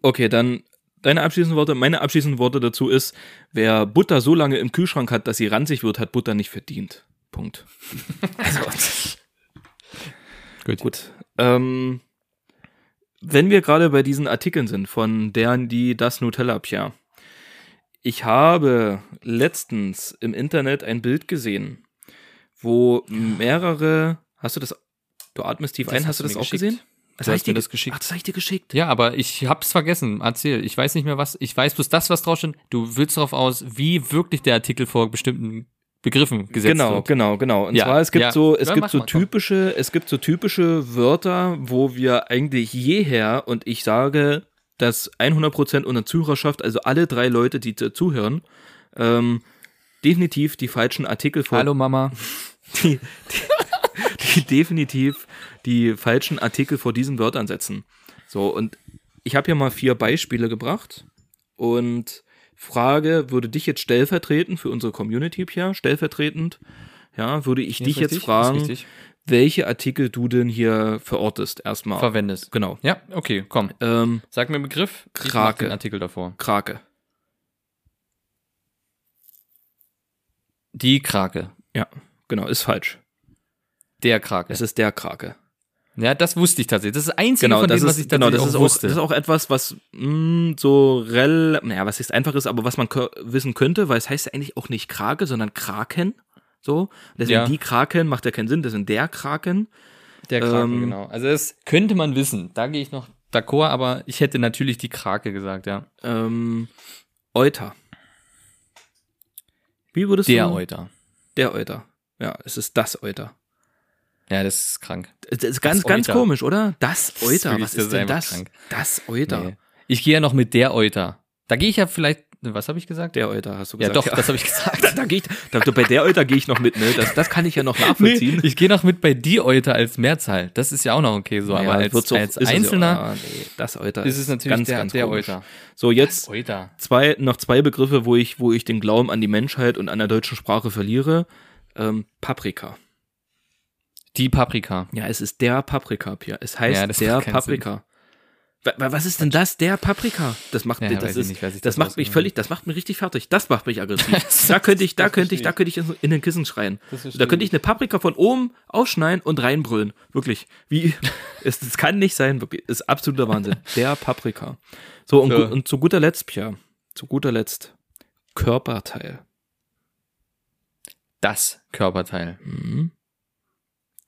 [0.01, 0.63] Okay, dann
[1.01, 1.75] deine abschließenden Worte.
[1.75, 3.15] Meine abschließenden Worte dazu ist,
[3.51, 7.05] wer Butter so lange im Kühlschrank hat, dass sie ranzig wird, hat Butter nicht verdient.
[7.31, 7.65] Punkt.
[8.37, 8.61] Also,
[10.65, 10.79] Gut.
[10.79, 11.13] gut.
[11.37, 12.01] Ähm,
[13.21, 16.93] wenn wir gerade bei diesen Artikeln sind, von deren die das Nutella Pia.
[18.01, 21.85] Ich habe letztens im Internet ein Bild gesehen,
[22.59, 24.19] wo mehrere.
[24.37, 24.75] Hast du das?
[25.33, 26.61] Du atmest tief Das ein, hast hast du das auch geschickt.
[26.61, 26.79] gesehen?
[27.25, 27.95] Du hab hast ich dir mir das ge- geschickt.
[27.95, 28.73] Ach, das hab ich dir geschickt.
[28.73, 30.21] Ja, aber ich hab's vergessen.
[30.21, 30.63] Erzähl.
[30.65, 31.37] Ich weiß nicht mehr was.
[31.39, 32.55] Ich weiß bloß das, was drauf steht.
[32.69, 35.67] Du willst darauf aus, wie wirklich der Artikel vor bestimmten
[36.01, 37.07] Begriffen gesetzt Genau, wird.
[37.09, 37.67] genau, genau.
[37.67, 38.31] Und Ja, zwar es gibt ja.
[38.31, 43.43] so, es Ja, gibt so typische, es gibt so typische Wörter, wo wir eigentlich jeher
[43.47, 48.43] und ich sage, dass 100% unserer Zuhörerschaft, also alle drei Leute, die zu- zuhören,
[48.95, 49.41] ähm,
[50.05, 52.13] definitiv die falschen Artikel vor, Hallo Mama.
[52.83, 52.99] die, die,
[54.35, 55.27] die definitiv
[55.65, 57.85] die falschen Artikel vor diesen Wörtern setzen.
[58.27, 58.77] So, und
[59.23, 61.05] ich habe hier mal vier Beispiele gebracht
[61.55, 62.23] und
[62.55, 66.59] Frage, würde dich jetzt stellvertretend für unsere Community, Pia, stellvertretend,
[67.15, 68.17] ja, würde ich dich Ist jetzt richtig?
[68.19, 68.77] Ist fragen,
[69.25, 71.99] welche Artikel du denn hier verortest, erstmal.
[71.99, 72.51] Verwendest.
[72.51, 72.77] genau.
[72.81, 73.71] Ja, okay, komm.
[73.79, 75.09] Ähm, Sag mir einen Begriff.
[75.13, 75.65] Krake.
[75.65, 76.33] den Artikel davor.
[76.37, 76.81] Krake.
[80.73, 81.51] Die Krake.
[81.75, 81.87] Ja,
[82.27, 82.99] genau, ist falsch.
[84.03, 84.51] Der Krake.
[84.53, 85.35] Es ist der Krake.
[85.95, 86.93] Ja, das wusste ich tatsächlich.
[86.93, 88.59] Das ist das Einzige Genau, von das dem, ist, was ich genau, das ist auch
[88.59, 88.87] auch, wusste.
[88.87, 92.77] das ist auch etwas, was mh, so rel, naja, was ist einfach ist, aber was
[92.77, 92.87] man
[93.23, 96.13] wissen könnte, weil es heißt ja eigentlich auch nicht Krake, sondern Kraken.
[96.61, 96.89] So.
[97.17, 97.45] Deswegen Ja.
[97.45, 99.67] die Kraken macht ja keinen Sinn, das sind der Kraken.
[100.29, 101.05] Der Kraken, Ähm, genau.
[101.07, 102.51] Also das könnte man wissen.
[102.53, 105.85] Da gehe ich noch d'accord, aber ich hätte natürlich die Krake gesagt, ja.
[106.03, 106.69] Ähm,
[107.33, 107.75] Euter.
[109.93, 110.53] Wie würdest Der du?
[110.53, 110.89] Euter.
[111.35, 111.85] Der Euter.
[112.19, 113.35] Ja, es ist das Euter.
[114.31, 115.09] Ja, das ist krank.
[115.29, 116.75] Das ist ganz, Das ganz komisch, oder?
[116.79, 117.59] Das Euter.
[117.59, 118.29] Was ist ist denn das?
[118.29, 118.49] krank.
[118.69, 119.39] Das Euter.
[119.43, 119.57] Nee.
[119.87, 121.23] Ich gehe ja noch mit der Euter.
[121.47, 123.15] Da gehe ich ja vielleicht, was habe ich gesagt?
[123.15, 124.07] Der Euter, hast du ja, gesagt.
[124.07, 124.83] doch, das habe ich gesagt.
[124.83, 126.93] Da, da gehe ich, da, bei der Euter gehe ich noch mit, ne?
[126.95, 128.39] Das, das kann ich ja noch Nee, nachvollziehen.
[128.43, 130.51] ich gehe noch mit bei die Euter als Mehrzahl.
[130.53, 132.99] Das ist ja auch noch okay so, aber als, auch- als ist es ja- Einzelner
[132.99, 135.27] ah, nee, das Euter ist es natürlich ganz, der, ganz der komisch.
[135.29, 135.43] Euter.
[135.75, 136.69] So, jetzt Euter.
[136.77, 139.97] zwei, noch zwei Begriffe, wo ich, wo ich den Glauben an die Menschheit und an
[139.99, 141.25] der deutschen Sprache verliere.
[141.75, 142.77] Ähm, Paprika.
[144.19, 144.87] Die Paprika.
[144.91, 146.37] Ja, es ist der Paprika, Pia.
[146.41, 147.83] Es heißt Ja, der Paprika.
[148.65, 149.55] Wa- Was ist denn das?
[149.55, 150.35] Der Paprika?
[150.51, 152.97] Das macht, Ja, das ist, nicht, das das macht mich völlig, das macht mich richtig
[152.97, 153.29] fertig.
[153.29, 154.13] Das macht mich aggressiv.
[154.49, 156.79] da könnte ich, da könnte ich, da könnte ich in den Kissen schreien.
[157.15, 157.51] Da könnte ich.
[157.53, 159.93] eine Paprika von oben aufschneiden und reinbrüllen.
[160.11, 160.47] Wirklich.
[160.67, 160.93] Wie,
[161.45, 162.67] es, es kann nicht sein, wirklich.
[162.67, 163.55] Ist absoluter Wahnsinn.
[163.77, 164.57] Der Paprika.
[165.05, 165.45] So, und, So.
[165.47, 166.55] und zu guter Letzt, Pia,
[166.93, 167.73] zu guter Letzt,
[168.35, 169.19] Körperteil.
[171.21, 172.37] Das Körperteil.
[172.43, 172.91] Mhm.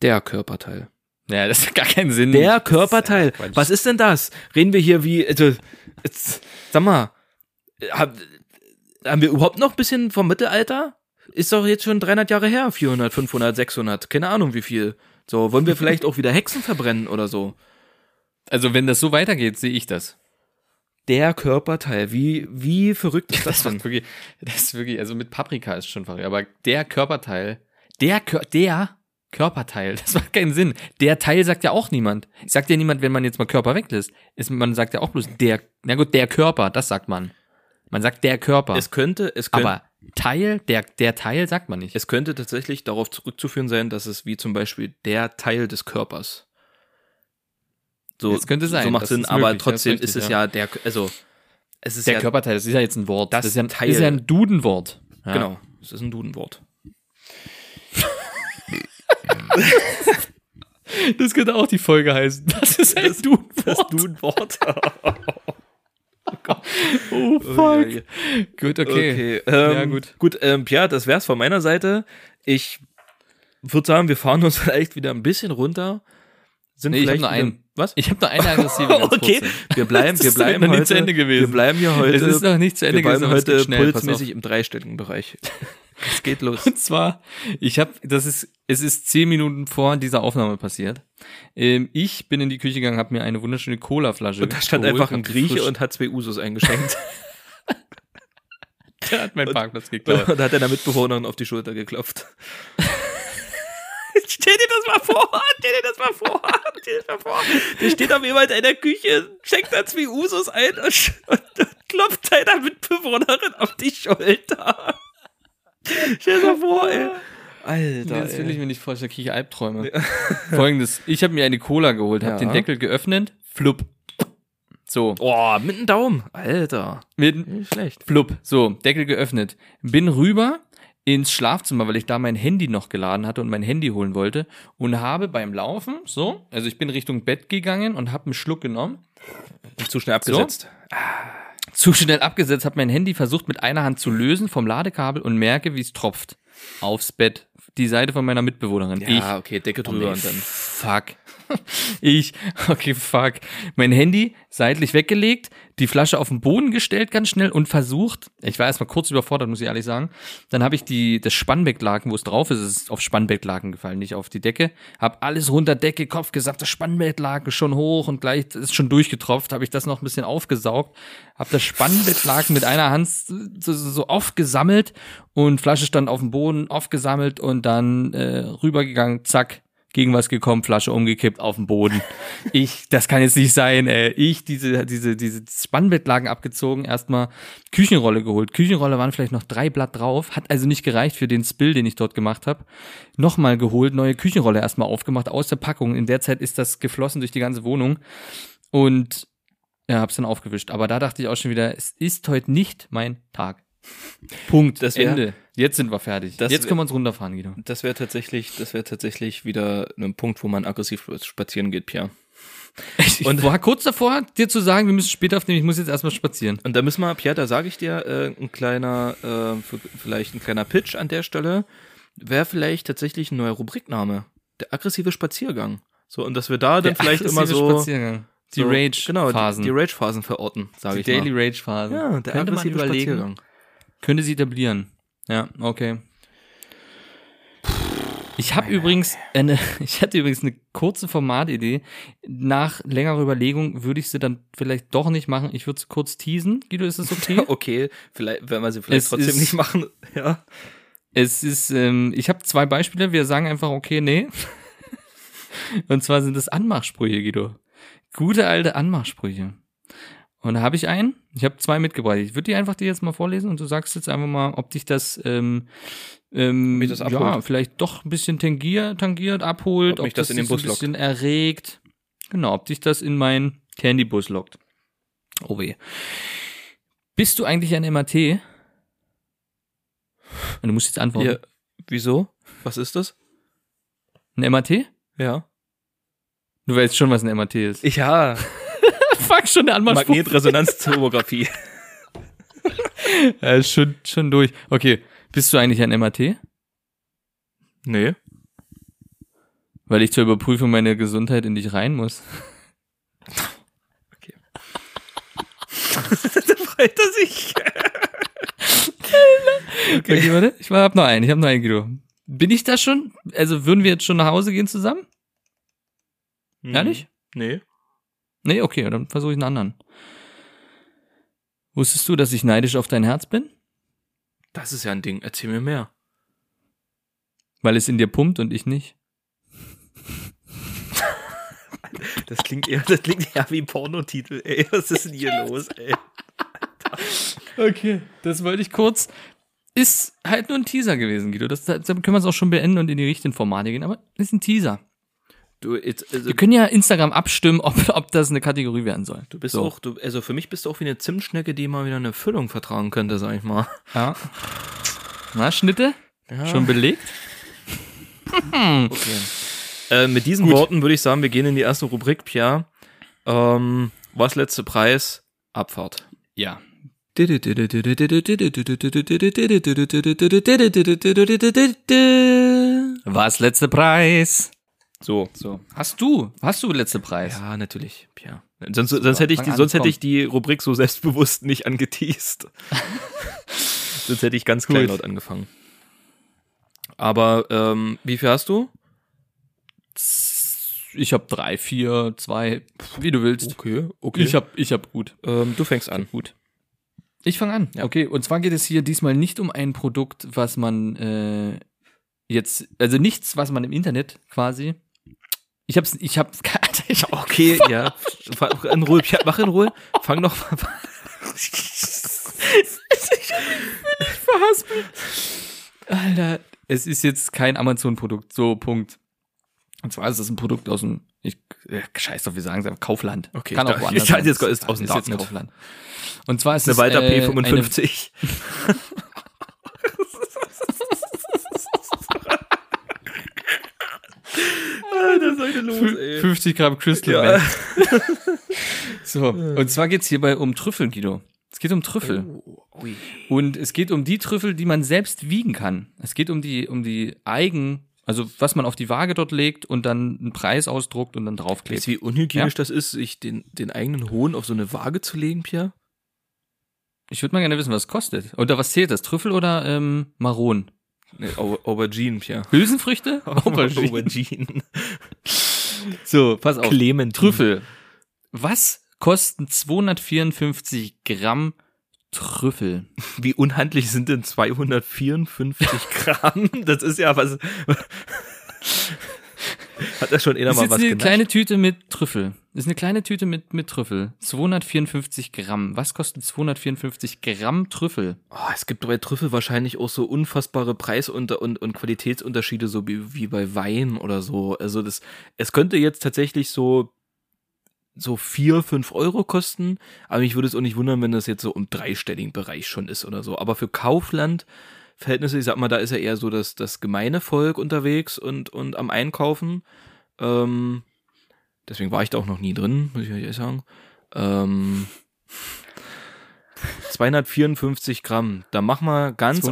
[0.02, 0.90] Der Körperteil.
[1.30, 2.32] Ja, das hat gar keinen Sinn.
[2.32, 3.32] Der Das ist Körperteil.
[3.32, 3.52] Quatsch.
[3.56, 4.32] Was ist denn das?
[4.56, 5.54] Reden wir hier wie, also,
[6.04, 6.42] jetzt,
[6.72, 7.12] sag mal,
[7.92, 8.16] hab,
[9.06, 10.98] haben wir überhaupt noch ein bisschen vom Mittelalter?
[11.34, 14.96] Ist doch jetzt schon 300 Jahre her, 400, 500, 600, keine Ahnung wie viel.
[15.30, 17.54] So, wollen wir vielleicht auch wieder Hexen verbrennen oder so?
[18.50, 20.18] Also, wenn das so weitergeht, sehe ich das.
[21.08, 23.84] Der Körperteil, wie, wie verrückt ist das Das denn?
[23.84, 24.04] wirklich,
[24.42, 27.62] das ist wirklich, also mit Paprika ist schon verrückt, aber der Körperteil,
[28.02, 28.98] der, Kör, der
[29.32, 30.74] Körperteil, das macht keinen Sinn.
[31.00, 32.28] Der Teil sagt ja auch niemand.
[32.46, 34.12] Sagt ja niemand, wenn man jetzt mal Körper weglässt.
[34.36, 37.32] Ist, man sagt ja auch bloß der, na gut, der Körper, das sagt man.
[37.90, 38.76] Man sagt der Körper.
[38.76, 39.84] Es könnte, es könnte, aber
[40.16, 41.96] Teil, der, der Teil sagt man nicht.
[41.96, 46.48] es könnte tatsächlich darauf zurückzuführen sein, dass es wie zum Beispiel der Teil des Körpers.
[48.20, 50.16] So, Es könnte sein, So macht das Sinn, aber möglich, das ist trotzdem richtig, ist
[50.16, 50.42] es ja.
[50.42, 51.10] ja der, also,
[51.82, 53.34] es ist der ja, Körperteil, das ist ja jetzt ein Wort.
[53.34, 53.90] Das ist ja, Teil.
[53.90, 55.02] ist ja ein Dudenwort.
[55.26, 55.34] Ja.
[55.34, 56.62] Genau, es ist ein Dudenwort.
[61.18, 62.46] Das könnte auch die Folge heißen.
[62.60, 63.92] Das ist ein Dudenwort.
[63.94, 64.60] Dudenwort.
[67.12, 68.04] Oh, fuck.
[68.60, 68.80] Gut, okay.
[68.80, 70.16] Okay, ähm, Ja, gut.
[70.18, 72.06] Gut, ähm, Pierre, das wär's von meiner Seite.
[72.46, 72.80] Ich
[73.62, 76.02] würde sagen, wir fahren uns vielleicht wieder ein bisschen runter.
[76.76, 77.64] Sind Nee, ich hab vielleicht nur einen.
[77.76, 77.94] Was?
[77.96, 79.02] Ich habe noch eine aggressive.
[79.04, 79.54] okay, kurze.
[79.76, 80.86] wir bleiben, Das wir bleiben noch nicht heute.
[80.88, 81.48] zu Ende gewesen.
[81.48, 82.16] Wir bleiben hier heute.
[82.16, 85.38] Es ist noch nicht zu Ende wir bleiben gewesen, heute pulsmäßig im dreistelligen Bereich.
[86.08, 86.66] Es geht los.
[86.66, 87.22] Und zwar,
[87.60, 91.02] ich habe, das ist, es ist zehn Minuten vor dieser Aufnahme passiert.
[91.56, 94.84] Ähm, ich bin in die Küche gegangen, habe mir eine wunderschöne Cola-Flasche Und da stand
[94.84, 96.98] geholt, einfach ein Grieche und hat zwei Usos eingeschenkt.
[99.12, 100.30] der hat meinen Parkplatz geklaut.
[100.30, 102.26] und hat einer Mitbewohnerin auf die Schulter geklopft.
[104.28, 106.42] Stell dir das mal vor, stell dir das mal vor,
[106.82, 107.42] stell dir das mal vor.
[107.80, 111.90] Der steht auf jemand in der Küche, schenkt da zwei Usos ein und, und, und
[111.90, 114.96] klopft seiner Mitbewohnerin auf die Schulter.
[116.20, 117.08] Stell dir vor, ey.
[117.64, 119.92] Alter, Nee, das will ich mir nicht vorstellen, kriege ich Albträume.
[120.50, 122.40] Folgendes, ich habe mir eine Cola geholt, habe Ja.
[122.40, 123.86] den Deckel geöffnet, flupp.
[124.86, 126.24] So, Boah, mit dem Daumen.
[126.34, 127.00] Alter.
[127.18, 128.04] mit Nicht schlecht.
[128.04, 129.56] flupp, so, Deckel geöffnet.
[129.82, 130.60] Bin rüber
[131.06, 134.48] ins Schlafzimmer, weil ich da mein Handy noch geladen hatte und mein Handy holen wollte
[134.78, 138.62] und habe beim Laufen, so, also ich bin Richtung Bett gegangen und habe einen Schluck
[138.62, 139.00] genommen,
[139.88, 140.68] Zu schnell abgesetzt.
[141.74, 145.36] Zu schnell abgesetzt, habe mein Handy versucht mit einer Hand zu lösen vom Ladekabel und
[145.38, 146.38] merke, wie es tropft
[146.82, 147.48] aufs Bett,
[147.78, 149.02] die Seite von meiner Mitbewohnerin.
[149.02, 150.34] ich Ja, okay, Decke Oh, drüber nee, und dann.
[150.34, 151.16] Fuck.
[152.02, 152.34] Ich,
[152.68, 153.34] okay, fuck.
[153.76, 155.50] Mein Handy seitlich weggelegt,
[155.80, 159.50] die Flasche auf den Boden gestellt ganz schnell und versucht, ich war erstmal kurz überfordert,
[159.50, 160.10] muss ich ehrlich sagen.
[160.50, 164.16] Dann habe ich die, das Spannbettlaken, wo es drauf ist, ist auf Spannbettlaken gefallen, nicht
[164.16, 164.72] auf die Decke.
[165.00, 169.54] Hab alles runter Decke, Kopf gesagt, das Spannbettlaken schon hoch und gleich ist schon durchgetropft,
[169.54, 170.96] habe ich das noch ein bisschen aufgesaugt,
[171.36, 174.94] hab das Spannbettlaken mit einer Hand so, so, so aufgesammelt
[175.34, 179.62] und Flasche stand auf dem Boden, aufgesammelt und dann äh, rübergegangen, zack,
[179.94, 182.02] gegen was gekommen, Flasche umgekippt auf den Boden.
[182.54, 184.10] Ich, das kann jetzt nicht sein, ey.
[184.12, 187.30] Ich, diese, diese, diese Spannbettlagen abgezogen, erstmal
[187.72, 188.54] Küchenrolle geholt.
[188.54, 191.86] Küchenrolle waren vielleicht noch drei Blatt drauf, hat also nicht gereicht für den Spill, den
[191.86, 192.66] ich dort gemacht habe.
[193.18, 195.96] Nochmal geholt, neue Küchenrolle erstmal aufgemacht aus der Packung.
[195.96, 198.00] In der Zeit ist das geflossen durch die ganze Wohnung
[198.72, 199.28] und
[199.90, 200.72] ja, hab's dann aufgewischt.
[200.72, 203.64] Aber da dachte ich auch schon wieder, es ist heute nicht mein Tag.
[204.48, 204.82] Punkt.
[204.82, 205.34] Das wär- Ende.
[205.56, 206.38] Jetzt sind wir fertig.
[206.38, 207.54] Das Jetzt können wir uns runterfahren, Guido.
[207.66, 212.10] Das wäre tatsächlich, das wäre tatsächlich wieder ein Punkt, wo man aggressiv spazieren geht, Pierre.
[212.98, 215.90] Ich und war kurz davor, dir zu sagen, wir müssen später aufnehmen, ich muss jetzt
[215.90, 216.58] erstmal spazieren.
[216.64, 220.40] Und da müssen wir, Pierre, da sage ich dir, äh, ein kleiner, äh, vielleicht ein
[220.40, 221.66] kleiner Pitch an der Stelle,
[222.16, 224.26] wäre vielleicht tatsächlich ein neuer Rubrikname.
[224.62, 225.82] Der aggressive Spaziergang.
[226.08, 227.84] So, und dass wir da dann Der vielleicht immer so.
[228.54, 229.06] Die so, Rage-Phasen.
[229.06, 231.44] Genau, die, die Rage-Phasen verorten, sage Die ich Daily mal.
[231.44, 231.96] Rage-Phasen.
[231.96, 233.12] Ja, der Könnte man aggressive überlegen.
[233.12, 233.42] Spaziergang.
[234.02, 234.92] Könnte sie etablieren.
[235.28, 235.98] Ja, okay.
[238.38, 241.82] Ich habe übrigens eine, ich hatte übrigens eine kurze Formatidee.
[242.28, 245.50] Nach längerer Überlegung würde ich sie dann vielleicht doch nicht machen.
[245.54, 246.62] Ich würde sie kurz teasen.
[246.70, 247.42] Guido, ist das okay?
[247.48, 250.44] Okay, vielleicht, wenn wir sie vielleicht Es trotzdem ist- nicht machen, ja.
[251.14, 253.12] Es ist, ähm, ich habe zwei Beispiele.
[253.12, 254.30] Wir sagen einfach okay, nee.
[255.90, 257.56] Und zwar sind es Anmachsprüche, Guido.
[258.16, 259.54] Gute alte Anmachsprüche.
[260.42, 261.16] Und da habe ich einen.
[261.36, 262.18] Ich habe zwei mitgebracht.
[262.18, 264.72] Ich würde die einfach dir jetzt mal vorlesen und du sagst jetzt einfach mal, ob
[264.72, 265.68] dich das, ähm,
[266.32, 267.44] ähm, Mich das ja, abholt.
[267.46, 270.68] vielleicht doch ein bisschen tangiert, tangiert, abholt, Ob ob, mich das in den Bus ein
[270.68, 270.80] lockt.
[270.80, 271.80] bisschen erregt.
[272.32, 274.58] Genau, ob dich das in meinen Candybus lockt.
[275.48, 275.76] Oh weh.
[277.16, 278.16] Bist du eigentlich ein MAT?
[278.16, 278.40] Und
[280.64, 281.30] du musst jetzt antworten.
[281.32, 281.38] ja.
[281.88, 282.28] Wieso?
[282.64, 283.16] Was ist das?
[284.38, 284.70] Ein MAT?
[285.18, 285.46] Ja.
[286.68, 287.84] Du weißt schon, was ein MAT ist.
[287.84, 288.38] Ja,
[289.32, 290.16] Fuck, schon der Anmachspruch.
[290.16, 291.48] Magnetresonanztomographie.
[293.42, 294.52] Ist schon, schon durch.
[294.70, 295.02] Okay,
[295.32, 296.20] bist du eigentlich ein MAT?
[297.86, 298.14] nee.
[299.86, 302.24] Weil ich zur Überprüfung meiner Gesundheit in dich rein muss.
[303.26, 303.34] da
[306.56, 307.54] freut er sich.
[309.98, 310.56] Okay, warte.
[310.60, 311.24] Ich hab noch einen.
[311.24, 311.90] Ich habe noch einen, Guido.
[312.26, 313.12] Bin ich da schon?
[313.36, 315.06] Also würden wir jetzt schon nach Hause gehen zusammen?
[316.64, 317.10] Ehrlich?
[317.36, 317.60] Nee.
[318.44, 319.76] Nee, okay, dann versuche ich einen anderen.
[321.74, 323.50] Wusstest du, dass ich neidisch auf dein Herz bin?
[324.54, 325.22] Das ist ja ein Ding.
[325.22, 325.92] Erzähl mir mehr.
[327.62, 328.96] Weil es in dir pumpt und ich nicht.
[332.26, 334.66] Das klingt eher, das klingt eher wie ein Pornotitel, ey.
[334.72, 335.94] Was ist denn hier los, ey?
[337.58, 339.10] Okay, das wollte ich kurz.
[339.76, 341.48] Ist halt nur ein Teaser gewesen, Guido.
[341.48, 344.02] Das, das können wir es auch schon beenden und in die richtigen Formate gehen, aber
[344.18, 344.80] ist ein Teaser.
[345.62, 349.22] Du, jetzt, also, Wir können ja Instagram abstimmen, ob, ob das eine Kategorie werden soll.
[349.30, 349.64] du bist So.
[349.64, 352.14] auch, du, also für mich bist du auch wie eine Zimtschnecke, die mal wieder eine
[352.14, 353.68] Füllung vertragen könnte, sag ich mal.
[353.94, 354.16] Ja.
[355.36, 355.94] Na, Schnitte?
[356.30, 356.46] Ja.
[356.48, 357.00] Schon belegt?
[358.54, 359.18] Okay.
[359.90, 360.56] Äh, mit diesen Gut.
[360.56, 362.64] Worten würde ich sagen, wir gehen in die erste Rubrik, Pierre.
[363.26, 365.24] Ähm, was letzte Preis?
[365.52, 366.08] Abfahrt.
[366.36, 366.62] Ja.
[373.04, 374.52] Was letzte Preis?
[375.02, 375.30] So.
[375.34, 375.60] So.
[375.74, 376.32] Hast du?
[376.42, 377.40] Hast du letzte Preis?
[377.40, 378.42] Ja, natürlich, Pierre.
[378.72, 382.48] Sonst, sonst hätte ich die, sonst hätte ich die Rubrik so selbstbewusst nicht angeteased.
[384.06, 385.48] sonst hätte ich ganz kleinlaut angefangen.
[386.98, 388.70] Aber ähm, wie viel hast du?
[390.94, 392.62] Ich habe drei, vier, zwei,
[393.00, 393.58] wie du willst.
[393.58, 394.22] Okay, okay.
[394.22, 395.16] Ich hab, ich hab gut.
[395.24, 396.08] ähm, du fängst an.
[396.12, 396.36] Gut.
[397.24, 397.70] Ich fange an.
[397.76, 397.84] Ja.
[397.84, 401.60] Okay, und zwar geht es hier diesmal nicht um ein Produkt, was man äh,
[402.28, 404.76] jetzt, also nichts, was man im Internet quasi.
[405.72, 406.28] Ich hab's, ich hab,
[406.62, 407.94] Alter, ich Okay, ja.
[408.36, 409.72] Fang in Ruhe, mach in Ruhe.
[410.02, 410.58] Fang noch mal.
[414.26, 414.86] verhaspelt.
[415.88, 419.00] Alter, es ist jetzt kein Amazon-Produkt, so Punkt.
[419.82, 421.38] Und zwar ist es ein Produkt aus dem, ich,
[421.70, 423.30] äh, scheiß drauf, wir sagen es einfach, Kaufland.
[423.34, 424.26] Okay, Kann ich auch dachte- woanders ich sein.
[424.26, 425.18] jetzt ist aus dem ist jetzt.
[425.20, 425.52] Kaufland.
[426.28, 428.10] Und zwar ist Eine es Walter äh, P55.
[434.92, 436.20] Alter, was ist los, ey?
[436.22, 437.38] 50 Gramm Crystal Ja.
[437.78, 438.02] Meth.
[439.04, 441.22] So, und zwar geht's hierbei um Trüffel, Guido.
[441.52, 442.24] Es geht um Trüffel.
[442.46, 442.96] Oh, ui.
[443.30, 445.88] Und es geht um die Trüffel, die man selbst wiegen kann.
[446.02, 449.66] Es geht um die, um die Eigen, also was man auf die Waage dort legt
[449.66, 451.80] und dann einen Preis ausdruckt und dann draufklebt.
[451.80, 455.02] Weißt du, wie unhygienisch das ist, sich den, den eigenen Hohn auf so eine Waage
[455.02, 455.74] zu legen, Pierre?
[457.10, 458.38] Ich würde mal gerne wissen, was es kostet.
[458.38, 459.02] Oder was zählt das?
[459.02, 460.72] Trüffel oder ähm, Maron?
[461.18, 462.44] Nee, Au- Aubergine, Pierre.
[462.52, 463.22] Hülsenfrüchte?
[463.26, 463.88] Aubergine.
[463.90, 464.48] Aubergine.
[466.04, 466.70] So, pass auf.
[466.70, 467.12] Clementine.
[467.12, 467.62] Trüffel.
[468.32, 471.56] Was kosten 254 Gramm
[472.12, 472.86] Trüffel?
[473.18, 476.50] Wie unhandlich sind denn 254 Gramm?
[476.66, 477.40] Das ist ja was.
[480.00, 481.02] Hat das schon ist mal was eine genascht?
[481.02, 482.34] kleine Tüte mit Trüffel.
[482.54, 484.14] Das ist eine kleine Tüte mit, mit Trüffel.
[484.20, 485.78] 254 Gramm.
[485.78, 488.18] Was kostet 254 Gramm Trüffel?
[488.30, 492.88] Oh, es gibt bei Trüffel wahrscheinlich auch so unfassbare Preis- und, und, und Qualitätsunterschiede, so
[492.88, 494.58] wie, wie bei Wein oder so.
[494.58, 495.02] Also das,
[495.38, 496.94] es könnte jetzt tatsächlich so,
[497.96, 499.78] so vier, fünf Euro kosten,
[500.10, 502.88] aber mich würde es auch nicht wundern, wenn das jetzt so im dreistelligen Bereich schon
[502.88, 503.38] ist oder so.
[503.38, 504.46] Aber für Kaufland
[505.02, 505.38] Verhältnisse.
[505.38, 508.76] Ich sag mal, da ist ja eher so das, das gemeine Volk unterwegs und, und
[508.78, 509.64] am Einkaufen.
[510.20, 510.84] Ähm,
[511.68, 513.64] deswegen war ich da auch noch nie drin, muss ich ehrlich sagen.
[514.14, 514.88] Ähm,
[516.92, 518.44] 254 Gramm.
[518.52, 519.52] Da machen wir ganz einfach.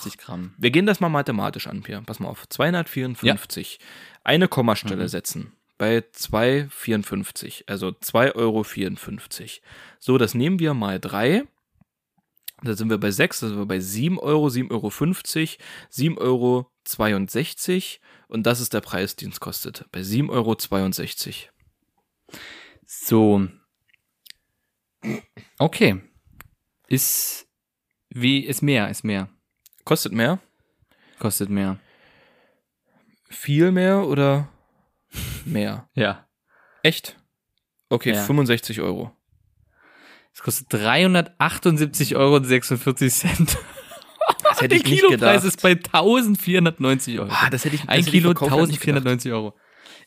[0.00, 0.54] 254 Gramm.
[0.58, 2.02] Wir gehen das mal mathematisch an, Pierre.
[2.02, 2.48] Pass mal auf.
[2.48, 3.78] 254.
[4.24, 5.08] Eine Kommastelle Mhm.
[5.08, 5.52] setzen.
[5.76, 7.64] Bei 2,54.
[7.68, 8.64] Also 2,54 Euro.
[10.00, 11.44] So, das nehmen wir mal 3.
[12.62, 15.58] Da sind wir bei 6, da sind wir bei 7 Euro, 7,50
[16.18, 18.00] Euro, 7,62 Euro.
[18.28, 19.86] Und das ist der Preis, den es kostet.
[19.92, 22.38] Bei 7,62 Euro.
[22.84, 23.48] So.
[25.58, 26.00] Okay.
[26.88, 27.48] Ist
[28.10, 29.28] wie ist mehr, ist mehr.
[29.84, 30.40] Kostet mehr?
[31.18, 31.78] Kostet mehr.
[33.28, 34.48] Viel mehr oder
[35.44, 35.88] mehr?
[35.94, 36.26] Ja.
[36.82, 37.16] Echt?
[37.90, 38.24] Okay, Ja.
[38.24, 39.10] 65 Euro.
[40.38, 42.38] Es kostet 378,46 Euro.
[42.38, 42.60] Das
[44.60, 45.44] hätte Der ich nicht Kilopreis gedacht.
[45.44, 47.28] ist bei 1490 Euro.
[47.32, 48.98] Ah, das hätte ich das Ein hätte ich Kilo verkauft, hätte ich nicht gedacht.
[49.06, 49.56] 1490 Euro.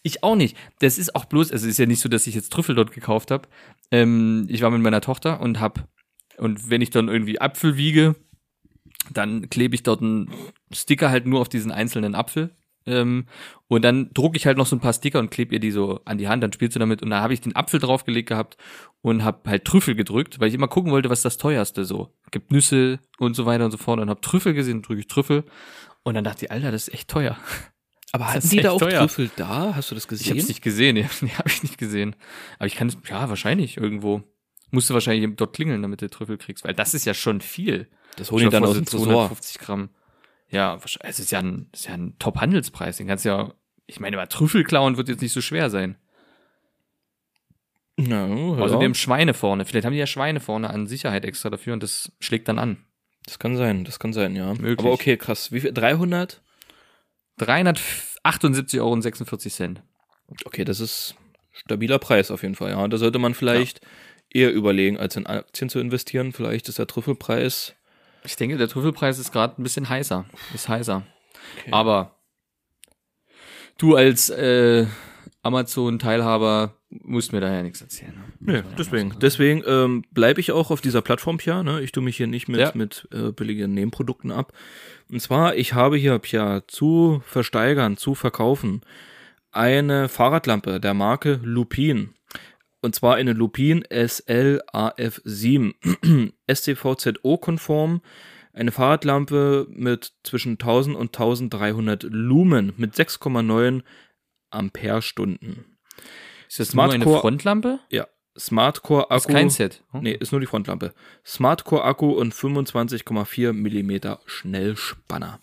[0.03, 0.55] Ich auch nicht.
[0.79, 2.93] Das ist auch bloß, also es ist ja nicht so, dass ich jetzt Trüffel dort
[2.93, 3.49] gekauft habe.
[3.91, 5.85] Ähm, ich war mit meiner Tochter und hab,
[6.37, 8.15] und wenn ich dann irgendwie Apfel wiege,
[9.09, 10.31] dann klebe ich dort einen
[10.73, 12.55] Sticker halt nur auf diesen einzelnen Apfel.
[12.85, 13.25] Ähm,
[13.67, 15.99] und dann drucke ich halt noch so ein paar Sticker und klebe ihr die so
[16.05, 17.01] an die Hand, dann spielt sie damit.
[17.03, 18.57] Und da habe ich den Apfel draufgelegt gehabt
[19.01, 22.13] und habe halt Trüffel gedrückt, weil ich immer gucken wollte, was das teuerste so.
[22.31, 25.43] Gibt Nüsse und so weiter und so fort und habe Trüffel gesehen, drücke ich Trüffel.
[26.03, 27.37] Und dann dachte ich, Alter, das ist echt teuer.
[28.13, 28.99] Aber hatten die da auch teuer.
[29.01, 29.73] Trüffel da?
[29.75, 30.29] Hast du das Ich gesehen?
[30.31, 32.15] habe es nicht gesehen, ja, nee, habe ich nicht gesehen.
[32.57, 34.23] Aber ich kann es, ja, wahrscheinlich irgendwo.
[34.71, 37.89] Musste wahrscheinlich dort klingeln, damit du Trüffel kriegst, weil das ist ja schon viel.
[38.15, 39.27] das holen die dann aus dem so Tresor.
[39.27, 39.89] 250 Gramm.
[40.51, 42.97] Ja, es ist ja ein, ist ja ein Top-Handelspreis.
[42.97, 43.53] Den kannst du ja,
[43.87, 45.95] ich meine, aber Trüffel klauen wird jetzt nicht so schwer sein.
[47.97, 49.65] Na, ja, Außerdem Schweine vorne.
[49.65, 52.85] Vielleicht haben die ja Schweine vorne an Sicherheit extra dafür und das schlägt dann an.
[53.25, 54.53] das kann sein, das kann sein, ja.
[54.53, 54.79] Möglich.
[54.79, 55.51] Aber okay, krass.
[55.51, 55.73] Wie viel?
[55.73, 56.41] 300?
[57.39, 58.99] 378,46 Euro.
[60.45, 61.15] Okay, das ist
[61.51, 62.87] stabiler Preis auf jeden Fall, ja.
[62.87, 63.81] Da sollte man vielleicht
[64.29, 66.33] eher überlegen, als in Aktien zu investieren.
[66.33, 67.75] Vielleicht ist der Trüffelpreis.
[68.23, 70.25] Ich denke, der Trüffelpreis ist gerade ein bisschen heißer.
[70.53, 71.03] Ist heißer.
[71.71, 72.15] Aber
[73.77, 74.85] du als äh,
[75.43, 78.13] Amazon-Teilhaber musst mir da ja nichts erzählen.
[78.13, 78.53] ne?
[78.63, 79.15] Nee, deswegen.
[79.21, 81.63] Deswegen ähm, bleibe ich auch auf dieser Plattform, Pia.
[81.63, 81.81] Ne?
[81.81, 82.71] Ich tue mich hier nicht mit, Ja.
[82.75, 84.53] mit äh, billigen Nebenprodukten ab.
[85.09, 88.81] Und zwar, ich habe hier, Pia, zu versteigern, zu verkaufen,
[89.51, 92.13] eine Fahrradlampe der Marke Lupin.
[92.81, 95.73] Und zwar eine Lupin SLAF7.
[96.51, 98.01] STVZO-konform.
[98.53, 103.81] Eine Fahrradlampe mit zwischen 1000 und 1300 Lumen mit 6,9
[104.49, 105.77] Ampere-Stunden.
[106.49, 107.79] Ist das Smart nur eine Frontlampe?
[107.89, 108.07] Ja,
[108.37, 109.31] Smartcore Ist Akku.
[109.31, 109.83] kein Set.
[109.93, 109.99] Oh.
[110.01, 110.93] Nee, ist nur die Frontlampe.
[111.25, 115.39] Smartcore Akku und 25,4 Millimeter Schnellspanner.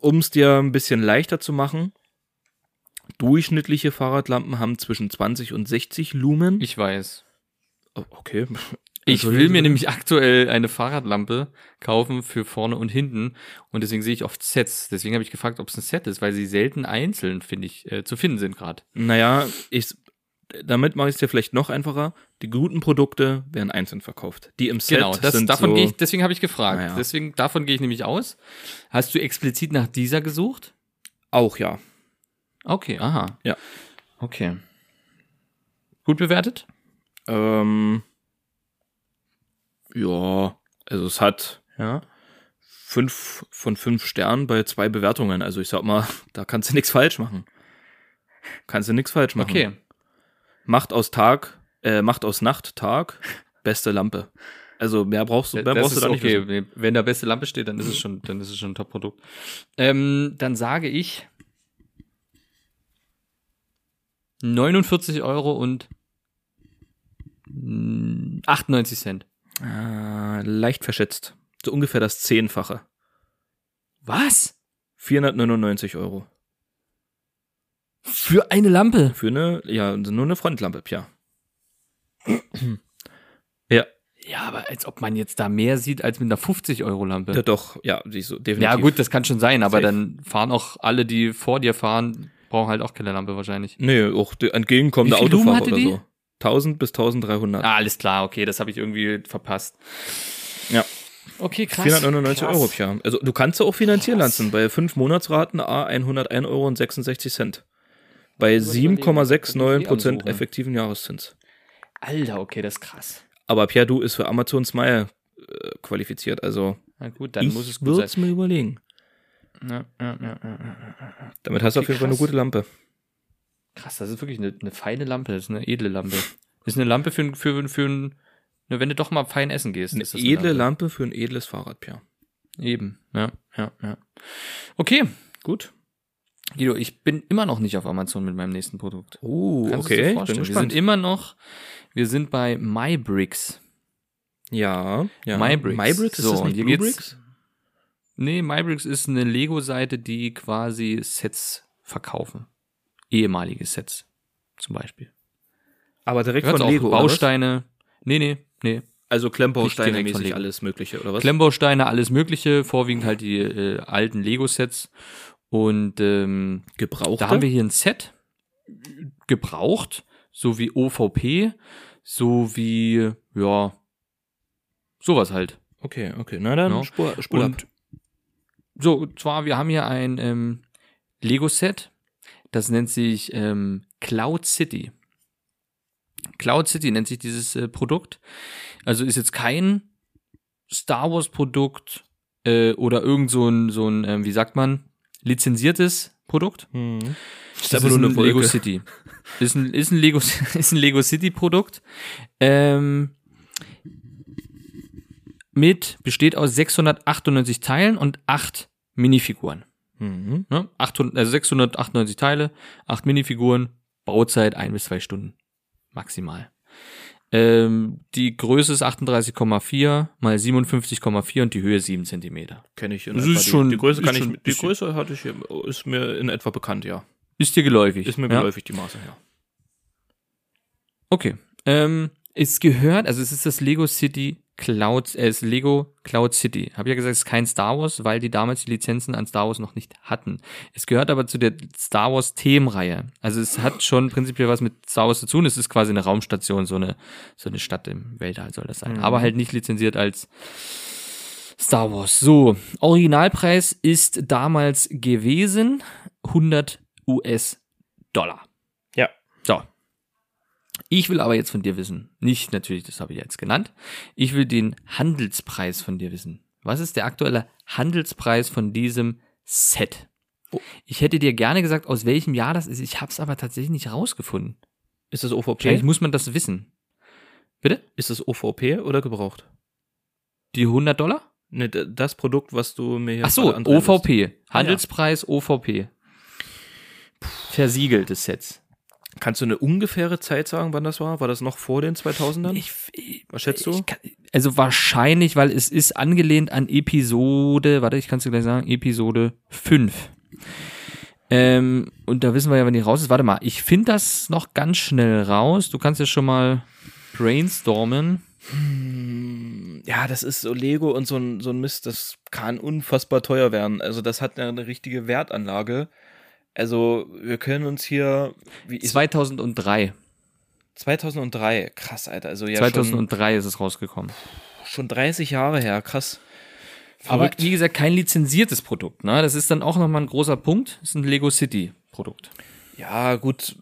[0.00, 1.92] Um es dir ein bisschen leichter zu machen,
[3.18, 6.60] durchschnittliche Fahrradlampen haben zwischen 20 und 60 Lumen.
[6.60, 7.24] Ich weiß.
[7.94, 8.46] Oh, okay.
[9.06, 9.52] Ich will Entschuldigung.
[9.52, 13.34] mir nämlich aktuell eine Fahrradlampe kaufen für vorne und hinten
[13.70, 14.88] und deswegen sehe ich oft Sets.
[14.88, 17.90] Deswegen habe ich gefragt, ob es ein Set ist, weil sie selten einzeln, finde ich,
[17.92, 18.82] äh, zu finden sind gerade.
[18.94, 19.94] Naja, ich,
[20.64, 22.14] damit mache ich es dir vielleicht noch einfacher.
[22.40, 24.52] Die guten Produkte werden einzeln verkauft.
[24.58, 26.78] Die im Set Genau, das, sind davon so, gehe ich, deswegen habe ich gefragt.
[26.78, 26.94] Naja.
[26.96, 28.38] Deswegen, davon gehe ich nämlich aus.
[28.88, 30.74] Hast du explizit nach dieser gesucht?
[31.30, 31.78] auch, ja.
[32.64, 33.38] Okay, aha.
[33.44, 33.56] Ja.
[34.18, 34.56] Okay.
[36.04, 36.66] Gut bewertet?
[37.28, 38.02] Ähm,
[39.94, 42.02] ja, also es hat Ja.
[42.60, 45.42] fünf von fünf Sternen bei zwei Bewertungen.
[45.42, 47.44] Also ich sag mal, da kannst du nichts falsch machen.
[48.66, 49.50] Kannst du nichts falsch machen.
[49.50, 49.72] Okay.
[50.66, 53.20] Macht aus Tag, äh, macht aus Nacht Tag,
[53.62, 54.30] beste Lampe.
[54.78, 56.24] Also mehr brauchst du, mehr das brauchst du da nicht.
[56.24, 56.46] okay.
[56.46, 56.70] wissen.
[56.74, 59.22] Wenn da beste Lampe steht, dann ist es schon, dann ist es schon ein Top-Produkt.
[59.78, 61.26] Ähm, dann sage ich
[64.44, 65.88] 49 Euro und
[67.46, 69.26] mm, 98 Cent.
[69.62, 71.34] Ah, leicht verschätzt.
[71.64, 72.82] So ungefähr das Zehnfache.
[74.00, 74.58] Was?
[74.96, 76.26] 499 Euro.
[78.02, 79.12] Für eine Lampe?
[79.14, 81.06] Für eine, ja, nur eine Frontlampe, ja.
[83.70, 83.86] ja,
[84.26, 87.32] Ja, aber als ob man jetzt da mehr sieht als mit einer 50-Euro-Lampe.
[87.32, 88.60] ja, doch, ja, du, definitiv.
[88.62, 89.86] Ja, gut, das kann schon sein, aber Safe.
[89.86, 93.76] dann fahren auch alle, die vor dir fahren, brauchen halt auch keine Lampe wahrscheinlich.
[93.78, 95.84] Nee, auch die entgegenkommende Autofahrer oder die?
[95.84, 96.00] so.
[96.40, 97.64] 1000 bis 1300.
[97.64, 99.76] Ah, alles klar, okay, das habe ich irgendwie verpasst.
[100.70, 100.84] Ja.
[101.38, 101.84] Okay, krass.
[101.84, 102.56] 499 krass.
[102.56, 102.98] Euro, ja.
[103.02, 104.50] Also du kannst sie auch finanzieren lassen.
[104.50, 107.64] Bei 5 Monatsraten A 101 Euro und 66 Cent.
[108.38, 110.30] Bei muss ich überlegen, ob ich 7,69 die Prozent ansuche.
[110.30, 111.36] effektiven Jahreszins.
[112.00, 113.24] Alter, okay, das ist krass.
[113.46, 116.42] Aber Pierre, du ist für Amazon Smile äh, qualifiziert.
[116.42, 118.24] Also Na gut, dann muss es gut würde es sein.
[118.24, 118.80] mir überlegen.
[119.68, 120.38] Ja, ja, ja.
[121.42, 122.64] Damit hast du auf jeden Fall eine gute Lampe.
[123.74, 126.16] Krass, das ist wirklich eine, eine feine Lampe, das ist eine edle Lampe.
[126.64, 128.14] Das ist eine Lampe für, ein- für, für ein,
[128.68, 129.94] ne, wenn du doch mal fein essen gehst.
[129.94, 132.00] Eine ist das edle Lampe für ein edles Fahrrad, Pierre.
[132.58, 133.98] Eben, ja, ja, ja.
[134.76, 135.04] Okay,
[135.42, 135.72] gut.
[136.56, 139.18] Guido, ich bin immer noch nicht auf Amazon mit meinem nächsten Produkt.
[139.22, 140.72] Oh, Kannst okay, ich bin Wir sind gespannt.
[140.72, 141.36] immer noch,
[141.94, 143.60] wir sind bei MyBricks.
[144.50, 145.38] Ja, ja.
[145.38, 145.76] MyBricks.
[145.76, 147.16] MyBricks, ist So, das und nicht Bluebricks?
[148.16, 152.46] Nee, MyBricks ist eine Lego-Seite, die quasi Sets verkaufen.
[153.10, 154.06] Ehemalige Sets,
[154.58, 155.12] zum Beispiel.
[156.04, 156.90] Aber direkt von Lego?
[156.90, 157.64] Bausteine.
[158.04, 158.82] Nee, nee, nee.
[159.08, 161.20] Also Klemmbausteine mäßig alles mögliche, oder was?
[161.20, 164.90] Klemmbausteine, alles mögliche, vorwiegend halt die äh, alten Lego-Sets.
[165.50, 167.24] Und ähm, Gebrauchte?
[167.24, 168.12] da haben wir hier ein Set
[169.26, 171.52] gebraucht, so wie OVP,
[172.02, 173.72] so wie, ja,
[175.00, 175.60] sowas halt.
[175.78, 176.38] Okay, okay.
[176.40, 176.84] Na dann, Ja.
[176.84, 177.52] spur, spur ab.
[178.76, 180.62] So, und zwar, wir haben hier ein ähm,
[181.22, 181.90] Lego-Set,
[182.50, 184.92] das nennt sich ähm, Cloud City.
[186.38, 188.20] Cloud City nennt sich dieses äh, Produkt.
[188.84, 189.82] Also ist jetzt kein
[190.72, 192.04] Star Wars Produkt
[192.44, 194.84] äh, oder irgend so ein, so ein ähm, wie sagt man,
[195.22, 196.68] lizenziertes Produkt.
[196.72, 196.98] Hm.
[197.60, 198.42] Das einfach nur eine Lego.
[198.42, 198.82] City.
[199.40, 200.18] Ist ein, ist ein Lego,
[200.54, 201.82] ist ein Lego City Produkt.
[202.40, 203.10] Ähm,
[205.56, 209.64] mit, besteht aus 698 Teilen und 8 Minifiguren.
[209.98, 210.46] Mhm.
[210.50, 210.68] Ne?
[210.78, 212.50] 800, also 698 Teile,
[212.86, 213.68] 8 Minifiguren,
[214.04, 215.34] Bauzeit 1 bis 2 Stunden.
[215.92, 216.50] Maximal.
[217.32, 222.64] Ähm, die Größe ist 38,4 mal 57,4 und die Höhe 7 Zentimeter.
[222.76, 223.34] Kenne ich in Das etwa.
[223.36, 225.24] ist die, schon- die Größe ist kann schon ich, die Größe hatte ich,
[225.66, 227.04] ist mir in etwa bekannt, ja.
[227.38, 228.06] Ist dir geläufig?
[228.06, 228.38] Ist mir ja?
[228.38, 229.16] geläufig, die Maße, ja.
[231.10, 231.36] Okay.
[231.66, 236.34] Ähm, es gehört, also es ist das Lego City Cloud, äh, es ist Lego Cloud
[236.34, 236.70] City.
[236.76, 239.46] Habe ja gesagt, es ist kein Star Wars, weil die damals die Lizenzen an Star
[239.46, 240.38] Wars noch nicht hatten.
[240.72, 243.06] Es gehört aber zu der Star Wars Themenreihe.
[243.20, 245.46] Also es hat schon prinzipiell was mit Star Wars zu tun.
[245.46, 246.96] Es ist quasi eine Raumstation, so eine,
[247.36, 248.98] so eine Stadt im Weltall soll das sein.
[248.98, 250.28] Aber halt nicht lizenziert als
[251.60, 252.20] Star Wars.
[252.20, 255.82] So, Originalpreis ist damals gewesen
[256.24, 258.42] 100 US-Dollar.
[258.94, 259.08] Ja.
[259.42, 259.62] So.
[260.88, 263.72] Ich will aber jetzt von dir wissen, nicht natürlich, das habe ich jetzt genannt,
[264.14, 266.44] ich will den Handelspreis von dir wissen.
[266.62, 270.08] Was ist der aktuelle Handelspreis von diesem Set?
[270.50, 270.60] Oh.
[270.86, 272.80] Ich hätte dir gerne gesagt, aus welchem Jahr das ist.
[272.80, 274.56] Ich habe es aber tatsächlich nicht rausgefunden.
[275.10, 275.62] Ist das OVP?
[275.62, 276.72] Vielleicht muss man das wissen.
[277.60, 277.82] Bitte?
[277.96, 279.48] Ist das OVP oder gebraucht?
[280.54, 281.32] Die 100 Dollar?
[281.50, 283.54] Ne, das Produkt, was du mir hier Ach so.
[283.54, 284.32] OVP.
[284.50, 285.88] Handelspreis OVP.
[287.50, 288.60] Versiegeltes Sets.
[289.20, 291.20] Kannst du eine ungefähre Zeit sagen, wann das war?
[291.20, 292.54] War das noch vor den 2000ern?
[292.54, 293.82] Ich, ich, Was schätzt du?
[293.82, 293.98] Kann,
[294.32, 298.68] also wahrscheinlich, weil es ist angelehnt an Episode, warte, ich kann es dir gleich sagen,
[298.68, 299.92] Episode 5.
[301.30, 303.10] Ähm, und da wissen wir ja, wenn die raus ist.
[303.10, 305.70] Warte mal, ich finde das noch ganz schnell raus.
[305.70, 306.64] Du kannst ja schon mal
[307.16, 308.22] brainstormen.
[309.86, 313.52] ja, das ist so Lego und so ein, so ein Mist, das kann unfassbar teuer
[313.52, 313.80] werden.
[313.80, 315.88] Also das hat eine richtige Wertanlage.
[316.54, 318.34] Also wir können uns hier
[318.68, 319.92] wie ist 2003.
[320.76, 322.28] 2003, krass, Alter.
[322.28, 324.10] Also ja 2003 ist es rausgekommen.
[324.64, 326.20] schon, schon 30 Jahre her, krass.
[327.06, 327.42] Aber Verrückt.
[327.42, 329.04] wie gesagt, kein lizenziertes Produkt.
[329.04, 329.20] Ne?
[329.22, 330.78] Das ist dann auch nochmal ein großer Punkt.
[330.80, 332.30] Das ist ein Lego City Produkt.
[332.76, 333.56] Ja, gut.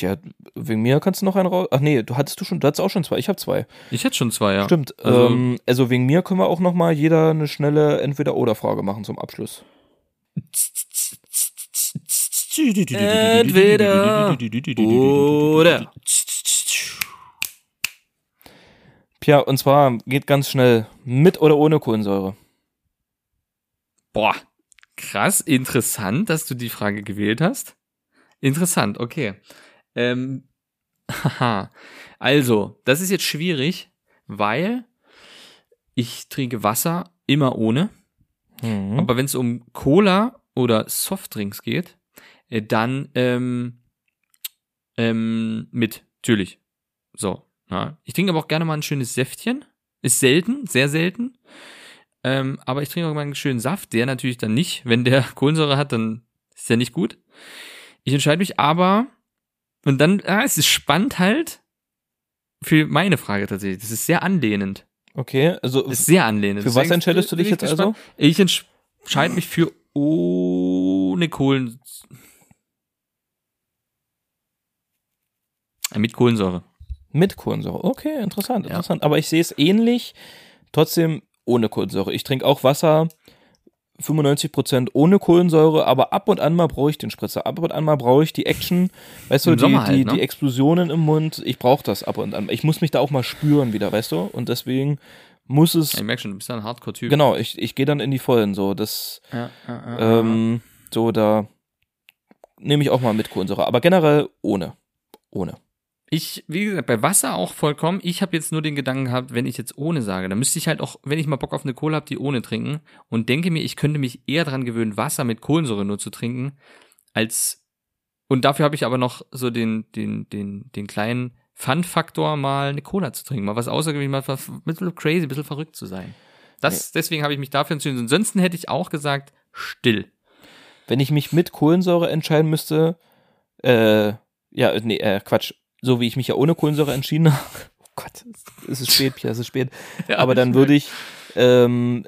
[0.00, 0.16] Ja,
[0.54, 1.66] wegen mir kannst du noch einen raus.
[1.72, 3.18] Ach nee, du hattest du schon, du hattest auch schon zwei.
[3.18, 3.66] Ich habe zwei.
[3.90, 4.64] Ich hätte schon zwei, ja.
[4.64, 4.96] Stimmt.
[5.04, 9.02] Also- ähm, also wegen mir können wir auch noch mal jeder eine schnelle Entweder-Oder-Frage machen
[9.04, 9.64] zum Abschluss.
[12.58, 15.92] Entweder oder.
[19.20, 22.36] Pia, und zwar geht ganz schnell mit oder ohne Kohlensäure.
[24.12, 24.34] Boah,
[24.96, 27.76] krass, interessant, dass du die Frage gewählt hast.
[28.40, 29.34] Interessant, okay.
[29.94, 30.48] Ähm,
[31.10, 31.72] haha.
[32.18, 33.90] Also, das ist jetzt schwierig,
[34.26, 34.84] weil
[35.94, 37.90] ich trinke Wasser immer ohne.
[38.62, 38.98] Mhm.
[38.98, 41.97] Aber wenn es um Cola oder Softdrinks geht,
[42.50, 43.80] dann ähm,
[44.96, 46.58] ähm, mit, natürlich.
[47.14, 47.44] So.
[47.70, 47.98] Ja.
[48.04, 49.64] Ich trinke aber auch gerne mal ein schönes Säftchen.
[50.02, 51.36] Ist selten, sehr selten.
[52.24, 55.22] Ähm, aber ich trinke auch mal einen schönen Saft, der natürlich dann nicht, wenn der
[55.34, 56.22] Kohlensäure hat, dann
[56.54, 57.18] ist der nicht gut.
[58.04, 59.06] Ich entscheide mich aber,
[59.84, 61.62] und dann, ah, es ist spannend halt,
[62.62, 63.80] für meine Frage tatsächlich.
[63.80, 64.86] Das ist sehr anlehnend.
[65.14, 66.62] Okay, also Das ist sehr anlehnend.
[66.62, 67.92] für was Deswegen entscheidest du dich ich jetzt also?
[67.92, 67.96] gespannt.
[68.16, 71.80] Ich entscheide mich für ohne Kohlen.
[75.98, 76.62] Mit Kohlensäure.
[77.12, 77.84] Mit Kohlensäure.
[77.84, 78.72] Okay, interessant, Ja.
[78.72, 79.02] interessant.
[79.02, 80.14] Aber ich sehe es ähnlich,
[80.72, 82.12] trotzdem ohne Kohlensäure.
[82.12, 83.08] Ich trinke auch Wasser
[84.00, 87.46] 95% ohne Kohlensäure, aber ab und an mal brauche ich den Spritzer.
[87.46, 88.90] Ab und an mal brauche ich die Action,
[89.28, 90.12] weißt du, die, halt, die, ne?
[90.12, 91.42] die Explosionen im Mund.
[91.44, 92.48] Ich brauche das ab und an.
[92.50, 94.20] Ich muss mich da auch mal spüren wieder, weißt du?
[94.20, 94.98] Und deswegen
[95.46, 97.10] muss es, Ich merke schon, du bist ja ein Hardcore-Typ.
[97.10, 100.20] genau, ich, ich gehe dann in die Vollen, so, das, Ja, ja, ja, ja.
[100.20, 100.60] ähm,
[100.94, 101.46] so, da
[102.60, 104.74] nehme ich auch mal mit Kohlensäure, aber generell ohne.
[105.30, 105.54] Ohne.
[106.10, 108.00] Ich, wie gesagt, bei Wasser auch vollkommen.
[108.02, 110.66] Ich habe jetzt nur den Gedanken gehabt, wenn ich jetzt ohne sage, dann müsste ich
[110.66, 113.50] halt auch, wenn ich mal Bock auf eine Cola habe, die ohne trinken und denke
[113.50, 116.56] mir, ich könnte mich eher dran gewöhnen, Wasser mit Kohlensäure nur zu trinken,
[117.12, 117.66] als
[118.28, 122.82] und dafür habe ich aber noch so den den den den kleinen Fun-Faktor, mal eine
[122.82, 126.14] Cola zu trinken, mal was außergewöhnlich, mal ein bisschen crazy, ein bisschen verrückt zu sein.
[126.60, 127.98] Das, deswegen habe ich mich dafür entschieden.
[127.98, 130.10] Ansonsten hätte ich auch gesagt, still.
[130.86, 132.98] Wenn ich mich mit Kohlensäure entscheiden müsste,
[133.62, 134.12] äh,
[134.50, 137.44] ja, nee, äh, Quatsch, so wie ich mich ja ohne Kohlensäure entschieden habe,
[137.80, 138.24] oh Gott,
[138.68, 139.70] es ist spät, Pia, es ist spät,
[140.16, 140.88] aber dann würde ich
[141.36, 142.06] ähm,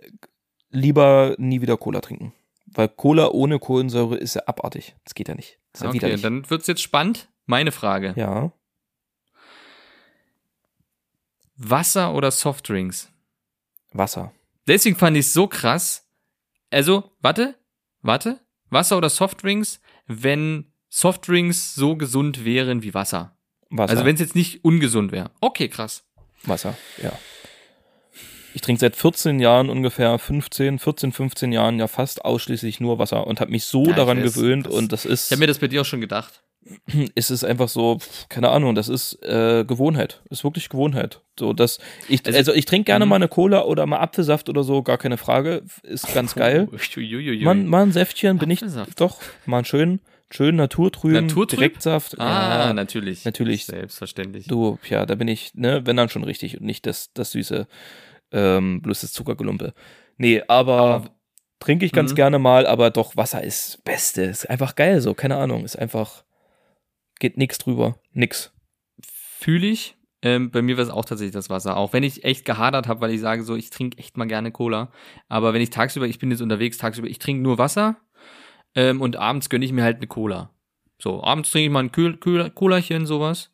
[0.71, 2.33] lieber nie wieder Cola trinken.
[2.73, 4.95] Weil Cola ohne Kohlensäure ist ja abartig.
[5.05, 5.59] Das geht ja nicht.
[5.81, 6.23] Ja Okay, widerlich.
[6.23, 7.29] dann wird's jetzt spannend.
[7.47, 8.14] Meine Frage.
[8.16, 8.53] ja,
[11.57, 13.11] Wasser oder Softdrinks?
[13.93, 14.33] Wasser.
[14.66, 16.07] Deswegen fand ich es so krass.
[16.71, 17.55] Also, warte,
[18.03, 18.41] warte.
[18.71, 23.37] Wasser oder Softdrinks, wenn Softdrinks so gesund wären wie Wasser.
[23.71, 23.91] Wasser.
[23.93, 25.31] Also wenn es jetzt nicht ungesund wäre.
[25.41, 26.05] Okay, krass.
[26.45, 27.12] Wasser, ja.
[28.53, 33.27] Ich trinke seit 14 Jahren ungefähr, 15, 14, 15 Jahren ja fast ausschließlich nur Wasser
[33.29, 35.47] und habe mich so Ja, daran weiß, gewöhnt das- und das ist, Ich habe mir
[35.47, 36.43] das bei dir auch schon gedacht.
[37.14, 37.99] ist es einfach so,
[38.29, 41.21] keine Ahnung, das ist äh, Gewohnheit, ist wirklich Gewohnheit.
[41.39, 43.11] So, dass ich, Also- also, ich trinke gerne Mhm.
[43.11, 46.68] mal eine Cola oder mal Apfelsaft oder so, gar keine Frage, ist ganz geil.
[47.45, 48.62] Mal ein Säftchen bin ich,
[48.97, 50.01] doch, mal einen schönen,
[50.31, 51.59] schönen Naturtrüben, Naturtrüb?
[51.59, 52.18] Direktsaft.
[52.20, 53.24] ah, ja, natürlich.
[53.24, 53.66] natürlich.
[53.66, 54.47] Selbstverständlich.
[54.47, 57.66] Du, ja, da bin ich, ne, wenn dann schon richtig und nicht das, das süße,
[58.33, 59.74] ähm, bloß das Zuckergelumpe.
[60.16, 61.11] Nee, aber, Aber-
[61.59, 62.16] trinke ich ganz Mhm.
[62.16, 64.22] gerne mal, aber doch, Wasser ist Beste.
[64.22, 66.24] Ist einfach geil so, keine Ahnung, ist einfach,
[67.18, 68.53] geht nix drüber, nix.
[69.03, 69.97] Fühle ich.
[70.22, 71.78] Ähm, bei mir war es auch tatsächlich das Wasser.
[71.78, 74.53] Auch wenn ich echt gehadert habe, weil ich sage so, ich trinke echt mal gerne
[74.53, 74.93] Cola.
[75.28, 77.97] Aber wenn ich tagsüber, ich bin jetzt unterwegs, tagsüber, ich trinke nur Wasser
[78.75, 80.51] ähm, und abends gönne ich mir halt eine Cola.
[80.99, 83.51] So, abends trinke ich mal ein Kühl, Kühl, Colerchen, sowas.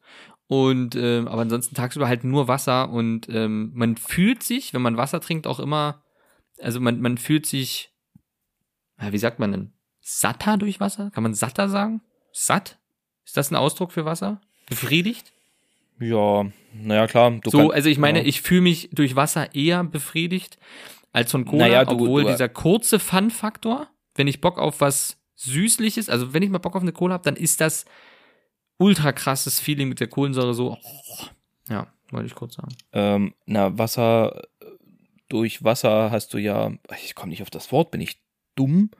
[0.49, 4.97] Und ähm, aber ansonsten tagsüber halt nur Wasser und ähm, man fühlt sich, wenn man
[4.97, 6.03] Wasser trinkt, auch immer,
[6.61, 7.91] also man, man fühlt sich,
[9.01, 9.73] ja, wie sagt man denn?
[10.01, 11.11] Satter durch Wasser?
[11.12, 12.01] Kann man satter sagen?
[12.33, 12.79] Satt?
[13.25, 14.41] Ist das ein Ausdruck für Wasser?
[14.69, 15.33] Befriedigt?
[15.99, 17.41] Ja, naja, klar.
[17.45, 18.25] So, kann- also ich meine, ja.
[18.27, 20.59] ich fühle mich durch Wasser eher befriedigt
[21.12, 25.17] als von Cola, Naja, du- obwohl du- dieser kurze Fun-Faktor, wenn ich Bock auf was
[25.37, 27.85] Süßliches, also wenn ich mal Bock auf eine Cola habe, dann ist das
[28.79, 30.79] ultra krasses Feeling mit der Kohlensäure so.
[30.83, 31.25] oh,
[31.69, 32.75] ja, wollte ich kurz sagen.
[32.93, 34.43] Ähm, na, Wasser,
[35.29, 38.21] durch Wasser hast du ja, ich komme nicht auf das Wort, bin ich
[38.55, 38.91] dumm?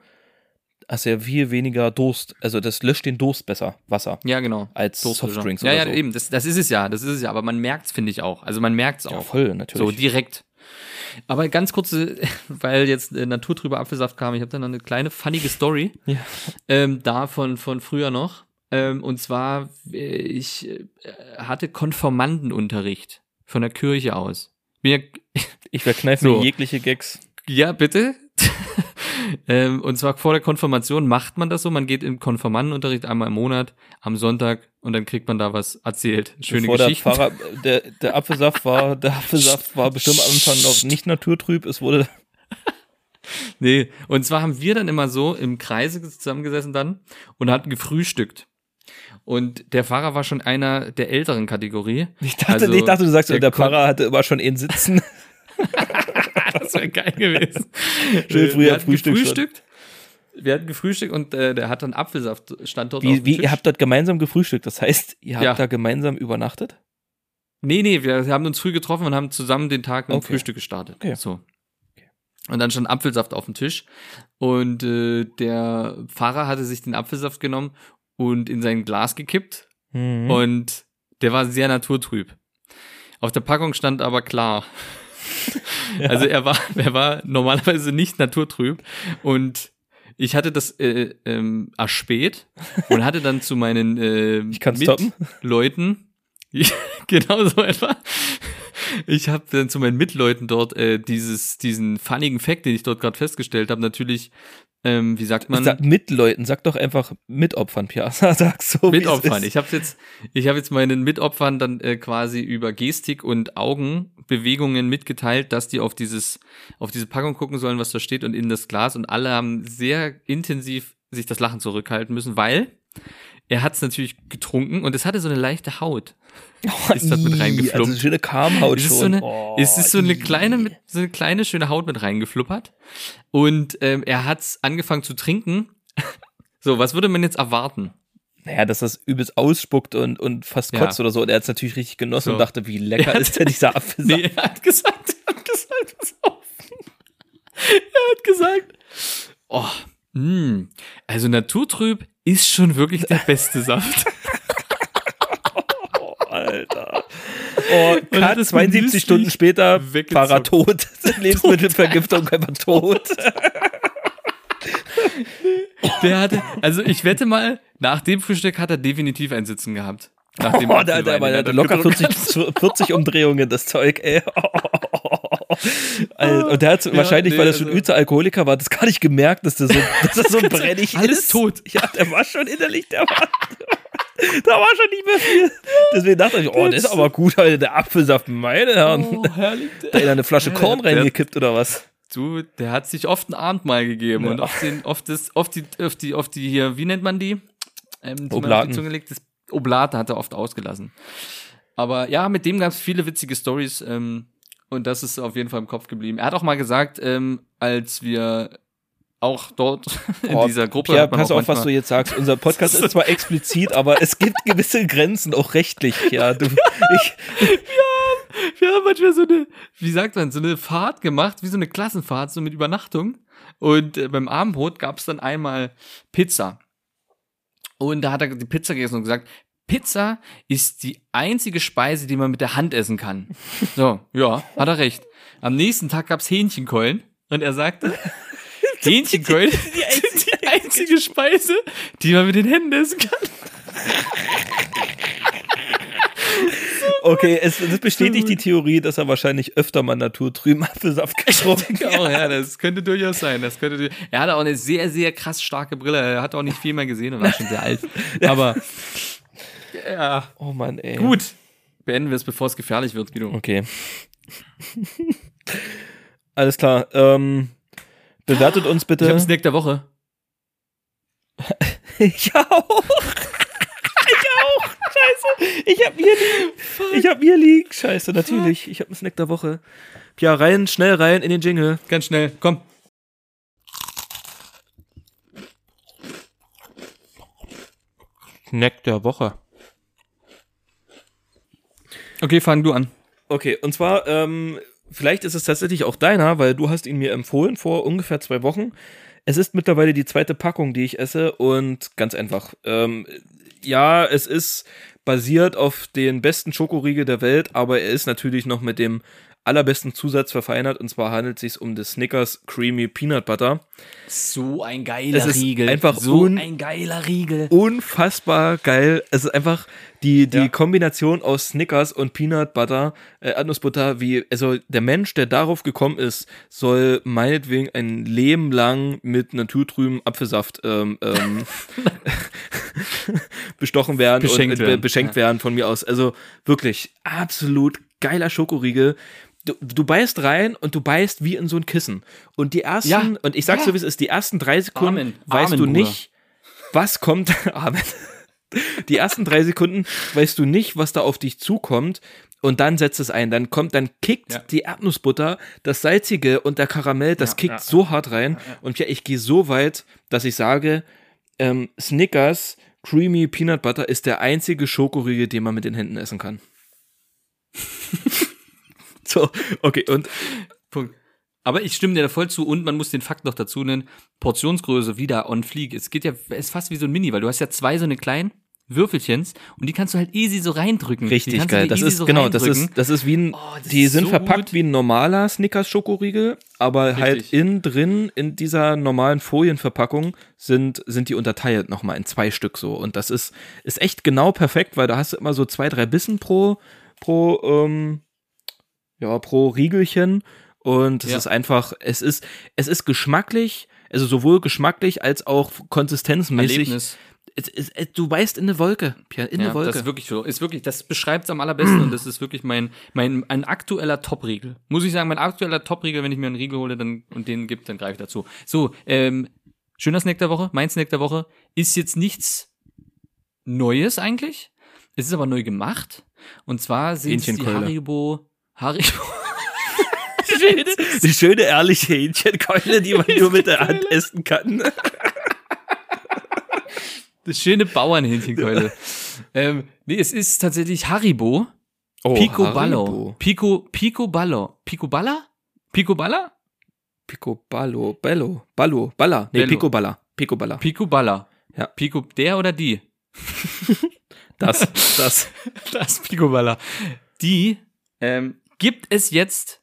[0.89, 2.35] Hast ja viel weniger Durst.
[2.41, 4.69] Also das löscht den Durst besser, Wasser, Ja, genau.
[4.75, 5.01] als.
[5.01, 5.91] Softdrinks Ja, oder ja, so.
[5.91, 8.23] eben, das, das ist es ja, das ist es ja, aber man merkt's, finde ich
[8.23, 8.43] auch.
[8.45, 9.25] Also man merkt's Ja, auch.
[9.25, 9.97] voll, So, natürlich.
[9.97, 10.45] direkt.
[11.27, 12.17] Aber ganz kurze,
[12.49, 15.93] weil jetzt äh, naturtrüber Apfelsaft kam, ich habe da noch eine kleine funnige Story.
[16.07, 16.19] Ja.
[16.69, 18.45] Ähm, da von, von früher noch.
[18.71, 20.85] Ähm, und zwar, äh, ich äh,
[21.39, 24.53] hatte Konformandenunterricht von der Kirche aus.
[24.83, 26.39] Bin ja, ich verkneife So.
[26.39, 27.21] mir jegliche Gags.
[27.49, 28.15] ja, bitte.
[29.49, 33.29] ähm, und zwar vor der Konfirmation macht man das so, man geht im Konformandenunterricht einmal
[33.29, 36.35] im Monat am Sonntag und dann kriegt man da was erzählt.
[36.41, 37.09] Schöne Bevor Geschichten.
[37.09, 37.33] Der, Pfarrer,
[37.65, 41.67] der, der Apfelsaft war, der Apfelsaft war bestimmt am Anfang noch nicht naturtrüb.
[41.67, 42.09] Es wurde,
[43.59, 47.01] Nee, und zwar haben wir dann immer so im Kreise zusammengesessen dann
[47.39, 48.47] und hatten gefrühstückt.
[49.25, 52.07] Und der Fahrer war schon einer der älteren Kategorie.
[52.21, 55.03] ich dachte, Also, ich dachte, du sagst, der der, Pfarrer hatte immer schon ihn sitzen.
[56.61, 57.67] das wäre geil gewesen.
[58.31, 59.25] Schön früher wir hatten Frühstück schon.
[59.25, 59.63] gefrühstückt.
[60.39, 63.35] Wir hatten gefrühstückt und äh, der hat dann Apfelsaft stand dort auf Wie, dem wie,
[63.37, 63.43] Tisch.
[63.45, 64.67] ihr habt dort gemeinsam gefrühstückt.
[64.67, 65.55] Das heißt, ihr habt Ja.
[65.55, 66.79] da gemeinsam übernachtet?
[67.63, 70.27] Nee, nee, wir haben uns früh getroffen und haben zusammen den Tag mit dem Okay.
[70.35, 70.97] Frühstück gestartet.
[70.97, 71.15] Okay.
[71.17, 71.41] So.
[72.49, 73.87] Und dann stand Apfelsaft auf dem Tisch.
[74.39, 77.71] Und äh, der Fahrer hatte sich den Apfelsaft genommen
[78.17, 79.69] und in sein Glas gekippt.
[79.93, 80.31] Mhm.
[80.31, 80.85] Und
[81.23, 82.37] der war sehr naturtrüb.
[83.21, 84.65] Auf der Packung stand aber klar.
[86.09, 88.83] Also er war, er war normalerweise nicht naturtrüb.
[89.23, 89.73] Und
[90.17, 92.47] ich hatte das äh, ähm, erspäht
[92.89, 94.43] und hatte dann zu meinen äh.
[95.43, 96.09] Leuten,
[97.07, 97.97] genau so etwa.
[99.07, 103.01] Ich habe dann zu meinen Mitleuten dort äh, dieses, diesen funnigen Fact, den ich dort
[103.01, 104.31] gerade festgestellt habe, natürlich,
[104.85, 108.35] ähm, wie sagt man, Sag mit Leuten, sag doch einfach Mitopfern, Piazza.
[108.39, 108.91] Sag so.
[108.91, 109.43] Mitopfern.
[109.43, 109.99] Ich habe jetzt,
[110.33, 115.81] ich habe jetzt meinen Mitopfern dann äh, quasi über Gestik und Augenbewegungen mitgeteilt, dass die
[115.81, 116.39] auf dieses,
[116.79, 118.95] auf diese Packung gucken sollen, was da steht und in das Glas.
[118.95, 122.73] Und alle haben sehr intensiv sich das Lachen zurückhalten müssen, weil
[123.49, 126.15] er hat es natürlich getrunken und es hatte so eine leichte Haut.
[126.95, 127.75] ist dort mit reingefluppt.
[127.89, 128.99] Also schöne Karmhaut Es ist, schon.
[128.99, 132.03] so eine, Oh, es ist so eine kleine, mit, so eine kleine schöne Haut mit
[132.03, 132.73] reingefluppert.
[133.31, 135.69] Und ähm, er hat's angefangen zu trinken.
[136.61, 137.93] So, was würde man jetzt erwarten?
[138.43, 140.81] Naja, dass das übelst ausspuckt und, und fast Ja.
[140.81, 141.23] kotzt oder so.
[141.23, 142.33] Und er hat es natürlich richtig genossen So.
[142.33, 144.21] und dachte, wie lecker Er ist denn dieser Apfelsaft.
[144.21, 146.45] Nee, er hat gesagt, er hat gesagt, pass auf.
[147.55, 148.79] Er hat gesagt,
[149.49, 149.65] oh,
[150.15, 150.67] mh,
[151.07, 154.05] also naturtrüb ist schon wirklich der beste Saft.
[155.99, 157.05] Oh, Alter.
[157.73, 159.81] Oh, Cut, es 72 genüsslich Stunden später.
[160.13, 160.87] Fahrer tot.
[161.21, 163.09] Lebensmittelvergiftung, einfach tot.
[166.03, 170.11] Der hatte, also ich wette mal, nach dem Frühstück hat er definitiv ein Sitzen gehabt.
[170.39, 174.01] Nach dem Oh, der, der, der, er der locker getrunken 40, 40 Umdrehungen, das Zeug,
[174.03, 174.21] ey.
[174.35, 175.16] Alter,
[176.51, 179.01] Und der hat wahrscheinlich, nee, weil er schon also- übter Alkoholiker war, das gar nicht
[179.01, 181.31] gemerkt, dass der so, dass er so brennig Alles ist.
[181.31, 181.63] tot.
[181.73, 183.29] Ja, der war schon innerlich, der war,
[184.45, 185.53] da war schon nicht mehr viel.
[185.95, 189.05] Deswegen dachte ich, oh, das ist aber gut, Alter, der Apfelsaft, meine Herren.
[189.05, 189.71] Oh, herrlich.
[189.93, 191.85] Da in eine Flasche Korn der- reingekippt oder was?
[192.15, 194.31] Du, der hat sich oft ein Abendmahl gegeben Ja.
[194.31, 197.19] und oft, den, oft, das, oft, die, oft, die, oft die hier, wie nennt man
[197.19, 197.41] die?
[198.03, 198.71] Ähm, die man Oblaten.
[198.71, 199.11] die Zunge legt.
[199.11, 199.19] Das
[199.51, 200.93] Oblate hat er oft ausgelassen.
[201.75, 204.27] Aber ja, mit dem gab es viele witzige Stories ähm,
[204.71, 206.19] und das ist auf jeden Fall im Kopf geblieben.
[206.19, 208.59] Er hat auch mal gesagt, ähm, als wir
[209.21, 209.87] auch dort
[210.23, 210.95] in Oh, dieser Gruppe.
[210.95, 212.17] Ja, pass auf, was du jetzt sagst.
[212.17, 216.11] Unser Podcast ist zwar explizit, aber es gibt gewisse Grenzen, auch rechtlich.
[216.11, 217.17] Ja, du, ich,
[218.59, 219.47] Wir haben manchmal so eine,
[219.79, 223.19] wie sagt man, so eine Fahrt gemacht, wie so eine Klassenfahrt, so mit Übernachtung.
[223.59, 225.75] Und äh, beim Abendbrot gab es dann einmal
[226.13, 226.59] Pizza.
[227.79, 229.29] Und da hat er die Pizza gegessen und gesagt,
[229.67, 233.29] Pizza ist die einzige Speise, die man mit der Hand essen kann.
[233.75, 235.05] So, ja, hat er recht.
[235.41, 237.99] Am nächsten Tag gab's Hähnchenkeulen und er sagte,
[238.81, 241.57] Hähnchenkeulen sind die einzige Speise,
[242.03, 243.19] die man mit den Händen essen kann.
[247.03, 251.99] okay, es, das bestätigt die Theorie, dass er wahrscheinlich öfter mal naturtrüben Apfelsaft getrunken hat.
[251.99, 253.43] Oh ja, das könnte durchaus sein.
[253.43, 255.99] Das könnte, er hatte auch eine sehr, sehr krass starke Brille.
[255.99, 257.81] Er hat auch nicht viel mehr gesehen und war schon sehr alt.
[258.23, 258.55] Aber
[259.85, 260.97] ja, Oh Mann, ey.
[260.97, 261.35] gut.
[261.85, 263.33] Beenden wir es, bevor es gefährlich wird, Guido.
[263.33, 263.63] Okay.
[266.35, 266.89] Alles klar.
[266.93, 267.51] Ähm,
[268.27, 269.21] bewertet uns Ich habe bitte.
[269.21, 269.85] Snack der Woche.
[271.99, 272.85] Ich auch.
[274.09, 274.65] Ich auch.
[274.93, 275.63] Scheiße.
[275.65, 276.53] Ich hab hier liegen.
[276.93, 277.73] Ich hab hier liegen.
[277.73, 278.69] Scheiße, natürlich.
[278.69, 279.61] Ich hab einen Snack der Woche.
[280.21, 281.79] Ja, rein, schnell rein in den Jingle.
[281.89, 282.61] Ganz schnell, komm.
[288.49, 289.39] Snack der Woche.
[292.27, 292.89] Okay, fang du an.
[293.29, 294.59] Okay, und zwar, ähm,
[294.91, 298.43] vielleicht ist es tatsächlich auch deiner, weil du hast ihn mir empfohlen vor ungefähr zwei
[298.43, 298.73] Wochen.
[299.27, 302.55] Es ist mittlerweile die zweite Packung, die ich esse und ganz einfach.
[302.65, 303.07] Ähm,
[303.63, 304.65] ja, es ist
[305.05, 309.03] basiert auf den besten Schokoriegel der Welt, aber er ist natürlich noch mit dem
[309.47, 313.61] allerbesten Zusatz verfeinert und zwar handelt es sich um das Snickers Creamy Peanut Butter.
[314.09, 315.69] So ein geiler Es ist Riegel.
[315.69, 317.47] einfach so ein geiler Riegel.
[317.51, 319.03] unfassbar geil.
[319.11, 319.67] Es ist einfach
[320.03, 320.49] die, die Ja.
[320.49, 325.99] Kombination aus Snickers und Peanut Butter, äh, Erdnussbutter, wie, also der Mensch, der darauf gekommen
[325.99, 331.45] ist, soll meinetwegen ein Leben lang mit naturtrüben Apfelsaft ähm, ähm,
[333.59, 334.81] bestochen werden Beschenkt und äh, werden.
[334.81, 335.23] beschenkt Ja.
[335.23, 335.85] werden von mir aus.
[335.85, 336.15] Also
[336.45, 338.97] wirklich absolut geiler Schokoriegel.
[339.47, 342.03] Du, du beißt rein und du beißt wie in so ein Kissen.
[342.37, 343.01] Und die ersten, Ja.
[343.23, 343.67] und ich sag's Ja.
[343.67, 345.15] so wie es ist, die ersten drei Sekunden Amen.
[345.27, 345.79] weißt Amen, du Bruder.
[345.89, 346.11] nicht,
[346.73, 347.33] was kommt.
[347.55, 347.81] Amen.
[348.89, 352.01] Die ersten drei Sekunden weißt du nicht, was da auf dich zukommt.
[352.43, 353.31] Und dann setzt es ein.
[353.31, 354.39] Dann kommt, dann kickt Ja.
[354.51, 358.37] die Erdnussbutter, das Salzige und der Karamell, das Ja, kickt ja, so hart rein.
[358.61, 360.85] Und ja, ich gehe so weit, dass ich sage,
[361.39, 366.19] ähm, Snickers Creamy Peanut Butter ist der einzige Schokoriegel, den man mit den Händen essen
[366.19, 366.41] kann.
[369.13, 369.31] So,
[369.63, 370.09] okay, und
[370.71, 370.95] Punkt.
[371.45, 373.89] Aber ich stimme dir da voll zu und man muss den Fakt noch dazu nennen,
[374.19, 375.75] Portionsgröße wieder on fleek.
[375.75, 377.79] Es geht ja, es ist fast wie so ein Mini, weil du hast ja zwei
[377.79, 378.33] so eine kleinen
[378.69, 381.07] Würfelchens und die kannst du halt easy so reindrücken.
[381.07, 381.69] Richtig geil.
[381.69, 383.39] Das ist, so genau, das ist, das ist wie ein, Oh,
[383.71, 384.53] die sind so verpackt gut.
[384.55, 387.33] wie ein normaler Snickers Schokoriegel, aber halt Richtig.
[387.33, 392.75] innen drin, in dieser normalen Folienverpackung sind, sind die unterteilt nochmal in zwei Stück so.
[392.75, 395.87] Und das ist, ist echt genau perfekt, weil da hast du immer so zwei, drei
[395.87, 396.59] Bissen pro,
[397.01, 398.01] pro, ähm,
[399.01, 400.23] ja, pro Riegelchen.
[400.59, 401.19] Und es Ja.
[401.19, 406.59] ist einfach, es ist, es ist geschmacklich, also sowohl geschmacklich als auch konsistenzmäßig.
[406.59, 406.99] Erlebnis.
[407.37, 409.67] Es, es, es, du beißt in eine Wolke, Pierre, in Ja, eine Wolke.
[409.69, 410.23] das ist wirklich so.
[410.25, 414.01] Ist wirklich, das beschreibt es am allerbesten und das ist wirklich mein, mein, ein aktueller
[414.01, 414.57] Top-Riegel.
[414.69, 417.47] Muss ich sagen, mein aktueller Top-Riegel, wenn ich mir einen Riegel hole dann, und den
[417.47, 418.25] gibt, dann greife ich dazu.
[418.47, 419.29] So, ähm,
[419.77, 422.51] schöner Snack der Woche, mein Snack der Woche, ist jetzt nichts
[423.45, 424.51] Neues eigentlich.
[424.97, 426.05] Es ist aber neu gemacht.
[426.47, 427.47] Und zwar sind es die.
[427.47, 428.26] Haribo,
[428.57, 428.89] Haribo,
[431.03, 434.63] Die schöne, ehrliche Hähnchenkeule, die man nur mit der Hand essen kann.
[437.25, 438.73] das schöne Bauernhähnchenkeule.
[439.35, 441.47] ähm, nee, es ist tatsächlich Haribo.
[442.05, 443.17] Oh, Picoballo.
[443.19, 444.59] Pico, Picoballo.
[444.65, 445.27] Picoballa?
[445.73, 446.33] Picoballa?
[447.07, 447.95] Picoballo.
[448.01, 448.47] Bello.
[448.55, 448.93] Ballo.
[448.97, 449.29] Balla.
[449.33, 449.51] Nee, Bello.
[449.51, 449.99] Picoballa.
[450.17, 450.57] Picoballa.
[450.57, 451.29] Picoballa.
[451.57, 451.67] Ja.
[451.67, 452.81] Pico, der oder die?
[454.39, 454.61] Das,
[454.99, 455.29] das.
[455.73, 456.59] Das Picoballa.
[457.23, 457.57] Die
[458.03, 459.63] ähm, gibt es jetzt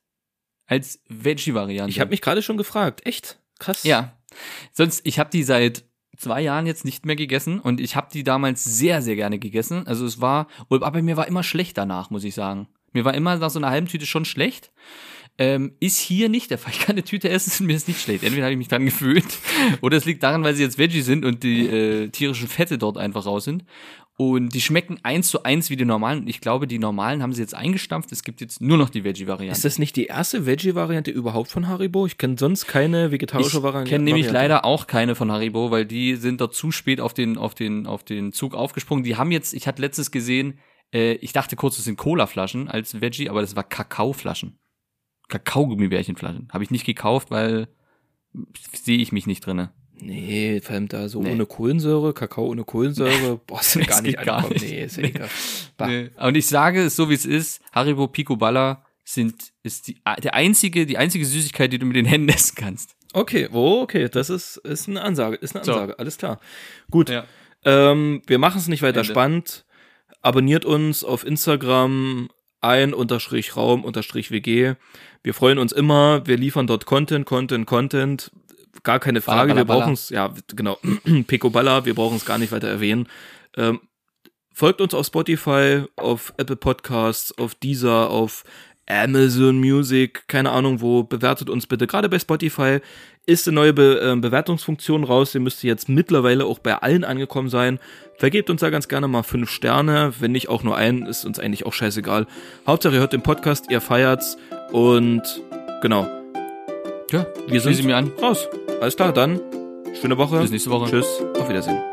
[0.66, 1.90] als Veggie-Variante.
[1.90, 3.06] Ich habe mich gerade schon gefragt.
[3.06, 3.40] Echt?
[3.60, 3.84] Krass.
[3.84, 4.18] Ja.
[4.72, 5.86] Sonst, ich habe die seit
[6.18, 9.88] zwei Jahren jetzt nicht mehr gegessen und ich habe die damals sehr, sehr gerne gegessen.
[9.88, 12.68] Also es war, aber mir war immer schlecht danach, muss ich sagen.
[12.94, 14.72] Mir war immer nach so einer halben Tüte schon schlecht.
[15.40, 16.74] Ähm, ist hier nicht der Fall.
[16.74, 18.24] Ich kann eine Tüte essen, mir ist nicht schlecht.
[18.24, 19.26] Entweder habe ich mich dran gefühlt
[19.82, 22.98] oder es liegt daran, weil sie jetzt Veggie sind und die äh, tierischen Fette dort
[22.98, 23.66] einfach raus sind.
[24.16, 26.20] Und die schmecken eins zu eins wie die normalen.
[26.20, 28.12] Und ich glaube, die normalen haben sie jetzt eingestampft.
[28.12, 29.58] Es gibt jetzt nur noch die Veggie-Variante.
[29.58, 32.06] Ist das nicht die erste Veggie-Variante überhaupt von Haribo?
[32.06, 33.90] Ich kenne sonst keine vegetarische Ich Variante.
[33.90, 37.38] kenne nämlich leider auch keine von Haribo, weil die sind dort zu spät auf den,
[37.38, 39.04] auf den, auf den Zug aufgesprungen.
[39.04, 40.60] Die haben jetzt, ich hatte letztes gesehen,
[40.94, 44.60] äh, ich dachte kurz, das sind Cola-Flaschen als Veggie, aber das war Kakaoflaschen.
[45.30, 46.50] Kakaogummibärchenflaschen.
[46.54, 47.68] Habe ich nicht gekauft, weil
[48.74, 49.74] sehe ich mich nicht drinne.
[50.06, 51.32] Nee, vor allem da so Nee.
[51.32, 53.38] ohne Kohlensäure, Kakao ohne Kohlensäure.
[53.48, 54.62] Boah, Das gar nicht geht gar nicht.
[54.64, 55.06] Nee, ist Nee.
[55.08, 55.30] egal.
[55.88, 56.10] Nee.
[56.20, 57.62] Und ich sage es so, wie es ist.
[57.72, 62.30] Haribo Picoballa sind, ist die, der einzige, die einzige Süßigkeit, die du mit den Händen
[62.30, 62.96] essen kannst.
[63.14, 65.74] Okay, oh, okay, das ist, ist eine Ansage, ist eine So.
[65.74, 66.40] Ansage, alles klar.
[66.90, 67.26] Gut, Ja.
[67.66, 69.12] ähm, wir machen es nicht weiter Ende.
[69.12, 69.66] spannend.
[70.22, 72.30] Abonniert uns auf Instagram
[72.62, 74.76] ein unterstrich Raum unterstrich WG.
[75.22, 78.32] Wir freuen uns immer, wir liefern dort Content, Content, Content.
[78.82, 79.80] Gar keine Balla, Frage, balla, wir balla.
[79.82, 80.78] brauchen es, ja, genau,
[81.28, 83.08] Picoballa, wir brauchen es gar nicht weiter erwähnen.
[83.56, 83.82] Ähm,
[84.54, 88.44] folgt uns auf Spotify, auf Apple Podcasts, auf Deezer, auf
[88.88, 91.88] Amazon Music, keine Ahnung wo, bewertet uns bitte.
[91.88, 92.80] Gerade bei Spotify
[93.26, 97.50] ist eine neue Be äh, Bewertungsfunktion raus, die müsste jetzt mittlerweile auch bei allen angekommen
[97.50, 97.80] sein.
[98.18, 101.40] Vergebt uns da ganz gerne mal fünf Sterne, wenn nicht auch nur einen, ist uns
[101.40, 102.28] eigentlich auch scheißegal.
[102.68, 104.38] Hauptsache ihr hört den Podcast, ihr feiert's
[104.72, 105.22] und
[105.82, 106.06] genau,
[107.12, 108.12] Ja, wir schließe sind mir an.
[108.22, 108.48] raus.
[108.82, 109.40] Alles klar, dann
[110.00, 110.40] schöne Woche.
[110.40, 110.90] Bis nächste Woche.
[110.90, 111.93] Tschüss, auf Wiedersehen.